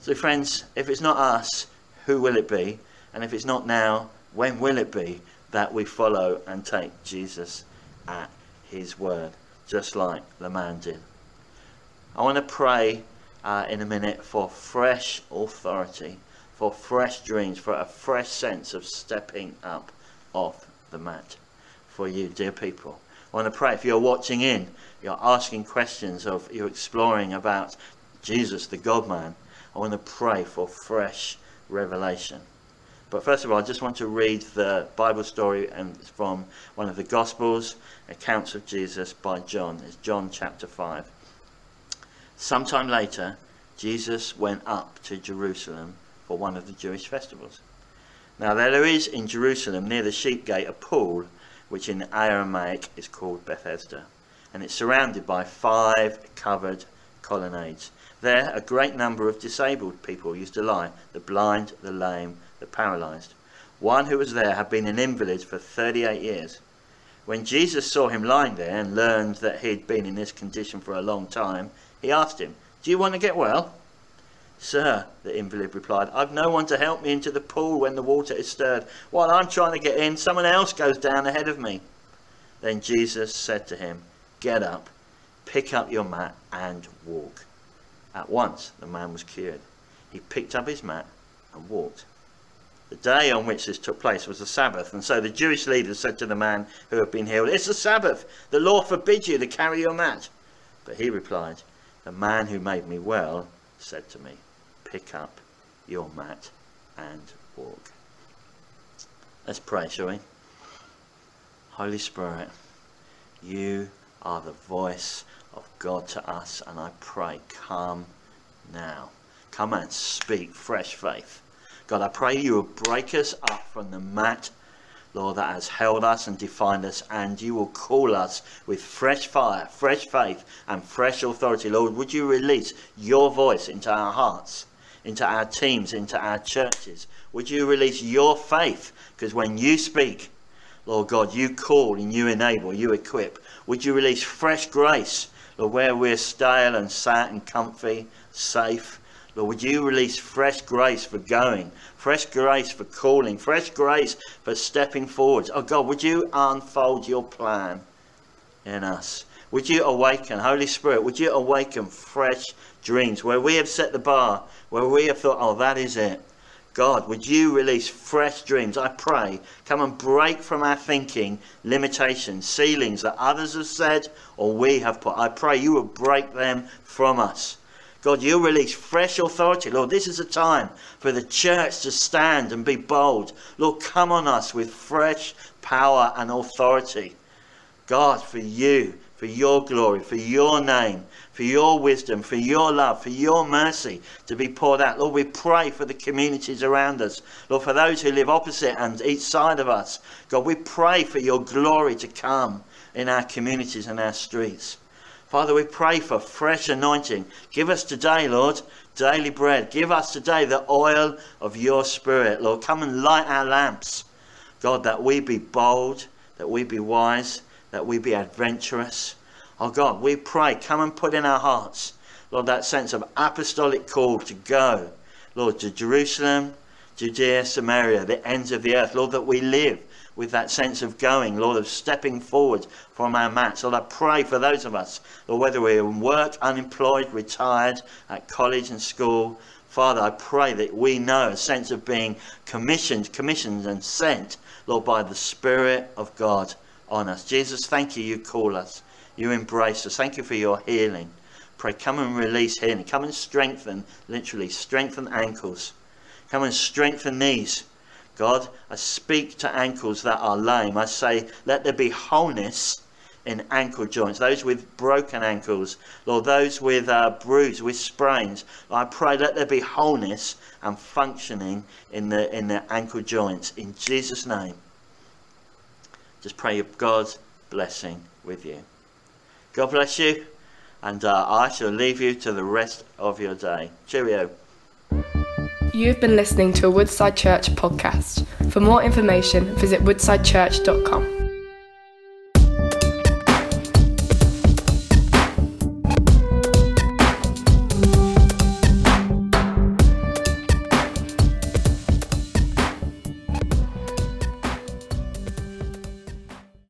So, 0.00 0.16
friends, 0.16 0.64
if 0.74 0.88
it's 0.88 1.00
not 1.00 1.16
us, 1.16 1.68
who 2.06 2.20
will 2.20 2.36
it 2.36 2.48
be? 2.48 2.80
And 3.18 3.24
if 3.24 3.34
it's 3.34 3.44
not 3.44 3.66
now, 3.66 4.10
when 4.32 4.60
will 4.60 4.78
it 4.78 4.92
be 4.92 5.20
that 5.50 5.74
we 5.74 5.84
follow 5.84 6.40
and 6.46 6.64
take 6.64 6.92
Jesus 7.02 7.64
at 8.06 8.30
his 8.70 8.96
word, 8.96 9.32
just 9.66 9.96
like 9.96 10.22
the 10.38 10.48
man 10.48 10.78
did? 10.78 11.00
I 12.14 12.22
want 12.22 12.36
to 12.36 12.42
pray 12.42 13.02
uh, 13.42 13.66
in 13.68 13.80
a 13.80 13.84
minute 13.84 14.24
for 14.24 14.48
fresh 14.48 15.20
authority, 15.32 16.20
for 16.54 16.70
fresh 16.70 17.22
dreams, 17.24 17.58
for 17.58 17.74
a 17.74 17.84
fresh 17.84 18.28
sense 18.28 18.72
of 18.72 18.86
stepping 18.86 19.56
up 19.64 19.90
off 20.32 20.68
the 20.92 20.98
mat 20.98 21.34
for 21.88 22.06
you, 22.06 22.28
dear 22.28 22.52
people. 22.52 23.00
I 23.34 23.38
want 23.38 23.52
to 23.52 23.58
pray 23.58 23.74
if 23.74 23.84
you're 23.84 23.98
watching 23.98 24.42
in, 24.42 24.68
you're 25.02 25.18
asking 25.20 25.64
questions 25.64 26.24
of, 26.24 26.48
you're 26.52 26.68
exploring 26.68 27.32
about 27.32 27.74
Jesus, 28.22 28.68
the 28.68 28.76
God 28.76 29.08
man. 29.08 29.34
I 29.74 29.80
want 29.80 29.90
to 29.90 29.98
pray 29.98 30.44
for 30.44 30.68
fresh 30.68 31.36
revelation. 31.68 32.42
But 33.10 33.24
first 33.24 33.46
of 33.46 33.50
all, 33.50 33.58
I 33.58 33.62
just 33.62 33.80
want 33.80 33.96
to 33.96 34.06
read 34.06 34.42
the 34.42 34.86
Bible 34.94 35.24
story 35.24 35.70
and 35.70 35.96
from 36.08 36.44
one 36.74 36.90
of 36.90 36.96
the 36.96 37.04
Gospels, 37.04 37.76
accounts 38.06 38.54
of 38.54 38.66
Jesus 38.66 39.14
by 39.14 39.40
John. 39.40 39.80
It's 39.86 39.96
John 39.96 40.28
chapter 40.30 40.66
5. 40.66 41.10
Sometime 42.36 42.86
later, 42.86 43.38
Jesus 43.78 44.36
went 44.36 44.60
up 44.66 45.02
to 45.04 45.16
Jerusalem 45.16 45.94
for 46.26 46.36
one 46.36 46.54
of 46.54 46.66
the 46.66 46.74
Jewish 46.74 47.08
festivals. 47.08 47.60
Now, 48.38 48.52
there 48.52 48.84
is 48.84 49.06
in 49.06 49.26
Jerusalem, 49.26 49.88
near 49.88 50.02
the 50.02 50.12
sheep 50.12 50.44
gate, 50.44 50.68
a 50.68 50.74
pool 50.74 51.24
which 51.70 51.88
in 51.88 52.06
Aramaic 52.12 52.88
is 52.94 53.08
called 53.08 53.46
Bethesda, 53.46 54.04
and 54.52 54.62
it's 54.62 54.74
surrounded 54.74 55.26
by 55.26 55.44
five 55.44 56.34
covered 56.34 56.84
colonnades. 57.22 57.90
There, 58.20 58.52
a 58.54 58.60
great 58.60 58.94
number 58.94 59.30
of 59.30 59.40
disabled 59.40 60.02
people 60.02 60.36
used 60.36 60.54
to 60.54 60.62
lie 60.62 60.90
the 61.14 61.20
blind, 61.20 61.72
the 61.82 61.92
lame, 61.92 62.36
the 62.60 62.66
paralyzed. 62.66 63.34
One 63.80 64.06
who 64.06 64.18
was 64.18 64.32
there 64.32 64.54
had 64.54 64.70
been 64.70 64.86
an 64.86 64.98
invalid 64.98 65.42
for 65.44 65.58
38 65.58 66.20
years. 66.20 66.58
When 67.26 67.44
Jesus 67.44 67.90
saw 67.90 68.08
him 68.08 68.24
lying 68.24 68.56
there 68.56 68.76
and 68.76 68.96
learned 68.96 69.36
that 69.36 69.60
he 69.60 69.68
had 69.68 69.86
been 69.86 70.06
in 70.06 70.14
this 70.14 70.32
condition 70.32 70.80
for 70.80 70.94
a 70.94 71.02
long 71.02 71.26
time, 71.26 71.70
he 72.00 72.10
asked 72.10 72.40
him, 72.40 72.54
Do 72.82 72.90
you 72.90 72.98
want 72.98 73.14
to 73.14 73.20
get 73.20 73.36
well? 73.36 73.74
Sir, 74.58 75.06
the 75.22 75.36
invalid 75.36 75.74
replied, 75.74 76.10
I've 76.12 76.32
no 76.32 76.50
one 76.50 76.66
to 76.66 76.76
help 76.76 77.02
me 77.02 77.12
into 77.12 77.30
the 77.30 77.40
pool 77.40 77.80
when 77.80 77.94
the 77.94 78.02
water 78.02 78.34
is 78.34 78.50
stirred. 78.50 78.86
While 79.10 79.30
I'm 79.30 79.48
trying 79.48 79.72
to 79.72 79.78
get 79.78 79.98
in, 79.98 80.16
someone 80.16 80.46
else 80.46 80.72
goes 80.72 80.98
down 80.98 81.26
ahead 81.26 81.48
of 81.48 81.60
me. 81.60 81.80
Then 82.60 82.80
Jesus 82.80 83.34
said 83.34 83.68
to 83.68 83.76
him, 83.76 84.02
Get 84.40 84.64
up, 84.64 84.90
pick 85.44 85.72
up 85.72 85.92
your 85.92 86.04
mat, 86.04 86.34
and 86.52 86.88
walk. 87.06 87.44
At 88.14 88.28
once 88.28 88.72
the 88.80 88.86
man 88.86 89.12
was 89.12 89.22
cured. 89.22 89.60
He 90.10 90.20
picked 90.20 90.54
up 90.56 90.66
his 90.66 90.82
mat 90.82 91.06
and 91.54 91.68
walked. 91.68 92.04
The 92.88 92.96
day 92.96 93.30
on 93.30 93.44
which 93.44 93.66
this 93.66 93.78
took 93.78 94.00
place 94.00 94.26
was 94.26 94.38
the 94.38 94.46
Sabbath, 94.46 94.94
and 94.94 95.04
so 95.04 95.20
the 95.20 95.28
Jewish 95.28 95.66
leaders 95.66 95.98
said 95.98 96.18
to 96.18 96.26
the 96.26 96.34
man 96.34 96.66
who 96.88 96.96
had 96.96 97.10
been 97.10 97.26
healed, 97.26 97.50
It's 97.50 97.66
the 97.66 97.74
Sabbath. 97.74 98.24
The 98.50 98.60
law 98.60 98.82
forbids 98.82 99.28
you 99.28 99.36
to 99.38 99.46
carry 99.46 99.80
your 99.80 99.92
mat. 99.92 100.28
But 100.84 100.96
he 100.96 101.10
replied, 101.10 101.62
the 102.04 102.12
man 102.12 102.46
who 102.46 102.58
made 102.58 102.88
me 102.88 102.98
well 102.98 103.48
said 103.78 104.08
to 104.08 104.18
me, 104.18 104.38
Pick 104.84 105.14
up 105.14 105.42
your 105.86 106.08
mat 106.16 106.50
and 106.96 107.20
walk. 107.54 107.92
Let's 109.46 109.58
pray, 109.58 109.88
shall 109.88 110.06
we? 110.06 110.20
Holy 111.72 111.98
Spirit, 111.98 112.48
you 113.42 113.90
are 114.22 114.40
the 114.40 114.52
voice 114.52 115.24
of 115.52 115.68
God 115.78 116.08
to 116.08 116.26
us, 116.26 116.62
and 116.66 116.80
I 116.80 116.92
pray, 117.00 117.40
come 117.48 118.06
now. 118.72 119.10
Come 119.50 119.74
and 119.74 119.92
speak 119.92 120.54
fresh 120.54 120.94
faith. 120.94 121.42
God, 121.88 122.02
I 122.02 122.08
pray 122.08 122.36
you 122.36 122.54
will 122.54 122.62
break 122.62 123.14
us 123.14 123.34
up 123.42 123.66
from 123.72 123.90
the 123.90 123.98
mat 123.98 124.50
Lord, 125.14 125.36
that 125.36 125.54
has 125.54 125.68
held 125.68 126.04
us 126.04 126.28
and 126.28 126.38
defined 126.38 126.84
us, 126.84 127.02
and 127.10 127.40
you 127.40 127.54
will 127.54 127.68
call 127.68 128.14
us 128.14 128.42
with 128.66 128.82
fresh 128.82 129.26
fire, 129.26 129.66
fresh 129.66 130.06
faith, 130.06 130.44
and 130.68 130.84
fresh 130.84 131.22
authority. 131.22 131.70
Lord, 131.70 131.96
would 131.96 132.12
you 132.12 132.28
release 132.28 132.74
your 132.96 133.30
voice 133.30 133.68
into 133.68 133.90
our 133.90 134.12
hearts, 134.12 134.66
into 135.04 135.24
our 135.24 135.46
teams, 135.46 135.94
into 135.94 136.18
our 136.18 136.38
churches? 136.38 137.06
Would 137.32 137.48
you 137.48 137.66
release 137.66 138.02
your 138.02 138.36
faith? 138.36 138.92
Because 139.16 139.32
when 139.32 139.56
you 139.56 139.78
speak, 139.78 140.30
Lord 140.84 141.08
God, 141.08 141.34
you 141.34 141.54
call 141.54 141.96
and 141.96 142.12
you 142.12 142.28
enable, 142.28 142.74
you 142.74 142.92
equip. 142.92 143.42
Would 143.66 143.84
you 143.84 143.94
release 143.94 144.22
fresh 144.22 144.66
grace, 144.66 145.28
Lord, 145.56 145.72
where 145.72 145.96
we're 145.96 146.18
stale 146.18 146.74
and 146.74 146.92
sat 146.92 147.30
and 147.30 147.44
comfy, 147.44 148.06
safe? 148.30 148.97
Lord, 149.38 149.50
would 149.50 149.62
you 149.62 149.86
release 149.86 150.18
fresh 150.18 150.62
grace 150.62 151.04
for 151.04 151.18
going, 151.18 151.70
fresh 151.96 152.26
grace 152.26 152.72
for 152.72 152.82
calling, 152.82 153.38
fresh 153.38 153.70
grace 153.70 154.16
for 154.42 154.56
stepping 154.56 155.06
forward? 155.06 155.48
Oh 155.54 155.62
God, 155.62 155.86
would 155.86 156.02
you 156.02 156.28
unfold 156.32 157.06
your 157.06 157.22
plan 157.22 157.82
in 158.64 158.82
us? 158.82 159.26
Would 159.52 159.68
you 159.68 159.84
awaken, 159.84 160.40
Holy 160.40 160.66
Spirit, 160.66 161.04
would 161.04 161.20
you 161.20 161.30
awaken 161.30 161.86
fresh 161.86 162.46
dreams 162.82 163.22
where 163.22 163.40
we 163.40 163.54
have 163.54 163.68
set 163.68 163.92
the 163.92 164.00
bar, 164.00 164.42
where 164.70 164.88
we 164.88 165.06
have 165.06 165.18
thought, 165.18 165.38
oh, 165.40 165.54
that 165.54 165.78
is 165.78 165.96
it. 165.96 166.20
God, 166.74 167.08
would 167.08 167.24
you 167.24 167.54
release 167.54 167.86
fresh 167.86 168.42
dreams? 168.42 168.76
I 168.76 168.88
pray. 168.88 169.38
Come 169.66 169.82
and 169.82 169.96
break 169.96 170.42
from 170.42 170.64
our 170.64 170.74
thinking 170.74 171.38
limitations, 171.62 172.48
ceilings 172.48 173.02
that 173.02 173.14
others 173.16 173.54
have 173.54 173.66
said 173.66 174.08
or 174.36 174.52
we 174.52 174.80
have 174.80 175.00
put. 175.00 175.16
I 175.16 175.28
pray 175.28 175.58
you 175.58 175.74
will 175.74 175.84
break 175.84 176.34
them 176.34 176.66
from 176.82 177.20
us. 177.20 177.56
God, 178.02 178.22
you 178.22 178.44
release 178.44 178.72
fresh 178.72 179.18
authority. 179.18 179.70
Lord, 179.70 179.90
this 179.90 180.06
is 180.06 180.20
a 180.20 180.24
time 180.24 180.70
for 180.98 181.10
the 181.10 181.22
church 181.22 181.80
to 181.80 181.90
stand 181.90 182.52
and 182.52 182.64
be 182.64 182.76
bold. 182.76 183.32
Lord, 183.58 183.82
come 183.82 184.12
on 184.12 184.28
us 184.28 184.54
with 184.54 184.70
fresh 184.70 185.34
power 185.62 186.12
and 186.16 186.30
authority. 186.30 187.16
God, 187.86 188.22
for 188.22 188.38
you 188.38 188.94
for 189.18 189.26
your 189.26 189.64
glory, 189.64 189.98
for 189.98 190.14
your 190.14 190.60
name, 190.60 191.04
for 191.32 191.42
your 191.42 191.80
wisdom, 191.80 192.22
for 192.22 192.36
your 192.36 192.70
love, 192.70 193.02
for 193.02 193.08
your 193.08 193.44
mercy 193.44 194.00
to 194.26 194.36
be 194.36 194.46
poured 194.46 194.80
out. 194.80 195.00
Lord, 195.00 195.12
we 195.12 195.24
pray 195.24 195.70
for 195.70 195.84
the 195.84 195.92
communities 195.92 196.62
around 196.62 197.02
us. 197.02 197.20
Lord, 197.48 197.64
for 197.64 197.72
those 197.72 198.00
who 198.00 198.12
live 198.12 198.28
opposite 198.28 198.80
and 198.80 199.00
each 199.00 199.22
side 199.22 199.58
of 199.58 199.68
us. 199.68 199.98
God, 200.28 200.44
we 200.44 200.54
pray 200.54 201.02
for 201.02 201.18
your 201.18 201.42
glory 201.42 201.96
to 201.96 202.06
come 202.06 202.62
in 202.94 203.08
our 203.08 203.24
communities 203.24 203.88
and 203.88 203.98
our 203.98 204.12
streets. 204.12 204.76
Father, 205.28 205.52
we 205.52 205.64
pray 205.64 206.00
for 206.00 206.18
fresh 206.18 206.70
anointing. 206.70 207.26
Give 207.50 207.68
us 207.68 207.84
today, 207.84 208.28
Lord, 208.28 208.62
daily 208.96 209.28
bread. 209.28 209.70
Give 209.70 209.92
us 209.92 210.10
today 210.10 210.46
the 210.46 210.64
oil 210.70 211.18
of 211.38 211.54
your 211.54 211.84
spirit, 211.84 212.40
Lord. 212.40 212.62
Come 212.62 212.82
and 212.82 213.02
light 213.02 213.26
our 213.26 213.44
lamps. 213.44 214.04
God, 214.62 214.84
that 214.84 215.02
we 215.02 215.20
be 215.20 215.36
bold, 215.36 216.06
that 216.38 216.48
we 216.48 216.64
be 216.64 216.80
wise, 216.80 217.42
that 217.72 217.86
we 217.86 217.98
be 217.98 218.14
adventurous. 218.14 219.16
Oh 219.60 219.68
God, 219.68 220.00
we 220.00 220.16
pray, 220.16 220.54
come 220.54 220.80
and 220.80 220.96
put 220.96 221.12
in 221.12 221.26
our 221.26 221.40
hearts, 221.40 221.92
Lord, 222.30 222.46
that 222.46 222.64
sense 222.64 222.94
of 222.94 223.04
apostolic 223.14 223.86
call 223.86 224.20
to 224.20 224.34
go, 224.34 224.90
Lord, 225.34 225.58
to 225.60 225.70
Jerusalem, 225.70 226.54
Judea, 226.96 227.44
Samaria, 227.44 228.06
the 228.06 228.26
ends 228.26 228.50
of 228.50 228.62
the 228.62 228.76
earth. 228.76 228.94
Lord, 228.94 229.10
that 229.10 229.26
we 229.26 229.42
live 229.42 229.78
with 230.18 230.32
that 230.32 230.50
sense 230.50 230.82
of 230.82 230.98
going, 230.98 231.36
Lord, 231.36 231.56
of 231.56 231.68
stepping 231.68 232.20
forward 232.20 232.66
from 232.90 233.14
our 233.14 233.30
mats. 233.30 233.62
Lord, 233.62 233.76
I 233.76 233.80
pray 233.80 234.24
for 234.24 234.40
those 234.40 234.64
of 234.64 234.74
us, 234.74 235.00
Lord, 235.28 235.40
whether 235.40 235.60
we're 235.60 235.78
in 235.78 236.00
work, 236.00 236.36
unemployed, 236.42 237.08
retired, 237.12 237.80
at 238.10 238.26
college 238.26 238.70
and 238.70 238.82
school. 238.82 239.38
Father, 239.68 240.00
I 240.00 240.10
pray 240.10 240.54
that 240.54 240.74
we 240.74 240.98
know 240.98 241.28
a 241.28 241.36
sense 241.36 241.70
of 241.70 241.84
being 241.84 242.16
commissioned, 242.46 243.12
commissioned 243.12 243.64
and 243.64 243.82
sent, 243.82 244.38
Lord, 244.66 244.84
by 244.84 245.04
the 245.04 245.14
Spirit 245.14 245.88
of 245.96 246.12
God 246.16 246.52
on 246.88 247.08
us. 247.08 247.24
Jesus, 247.24 247.66
thank 247.66 247.96
you, 247.96 248.02
you 248.02 248.18
call 248.18 248.56
us. 248.56 248.82
You 249.14 249.30
embrace 249.30 249.86
us. 249.86 249.96
Thank 249.96 250.16
you 250.16 250.24
for 250.24 250.34
your 250.34 250.60
healing. 250.66 251.10
Pray, 251.58 251.74
come 251.74 252.00
and 252.00 252.16
release 252.16 252.58
healing. 252.58 252.82
Come 252.82 253.04
and 253.04 253.14
strengthen, 253.14 253.84
literally, 254.08 254.48
strengthen 254.48 255.06
ankles. 255.06 255.74
Come 256.28 256.42
and 256.42 256.52
strengthen 256.52 257.20
knees. 257.20 257.62
God, 258.18 258.48
I 258.68 258.74
speak 258.74 259.38
to 259.38 259.56
ankles 259.56 260.02
that 260.02 260.18
are 260.18 260.36
lame. 260.36 260.76
I 260.76 260.86
say, 260.86 261.28
let 261.46 261.62
there 261.62 261.72
be 261.72 261.90
wholeness 261.90 262.82
in 263.24 263.46
ankle 263.50 263.86
joints, 263.86 264.18
those 264.18 264.44
with 264.44 264.76
broken 264.76 265.22
ankles, 265.22 265.76
Lord, 266.04 266.24
those 266.24 266.60
with 266.60 266.88
uh, 266.88 267.16
bruises, 267.22 267.62
with 267.62 267.76
sprains. 267.76 268.44
I 268.70 268.86
pray 268.86 269.16
let 269.16 269.36
there 269.36 269.46
be 269.46 269.60
wholeness 269.60 270.36
and 270.62 270.78
functioning 270.78 271.64
in 271.92 272.08
the 272.08 272.34
in 272.36 272.48
the 272.48 272.64
ankle 272.72 273.02
joints 273.02 273.52
in 273.56 273.74
Jesus' 273.74 274.26
name. 274.26 274.54
Just 276.22 276.36
pray 276.36 276.60
God's 276.62 277.18
blessing 277.50 278.02
with 278.24 278.44
you. 278.44 278.64
God 279.52 279.70
bless 279.70 279.98
you, 279.98 280.26
and 280.82 281.04
uh, 281.04 281.26
I 281.28 281.50
shall 281.50 281.70
leave 281.70 282.00
you 282.00 282.14
to 282.14 282.32
the 282.32 282.44
rest 282.44 282.84
of 282.98 283.20
your 283.20 283.34
day. 283.34 283.70
Cheerio. 283.86 284.30
You've 285.78 286.00
been 286.00 286.16
listening 286.16 286.52
to 286.54 286.66
a 286.66 286.70
Woodside 286.70 287.16
Church 287.16 287.50
podcast. 287.50 288.26
For 288.50 288.58
more 288.58 288.82
information, 288.82 289.54
visit 289.54 289.80
woodsidechurch.com. 289.82 291.17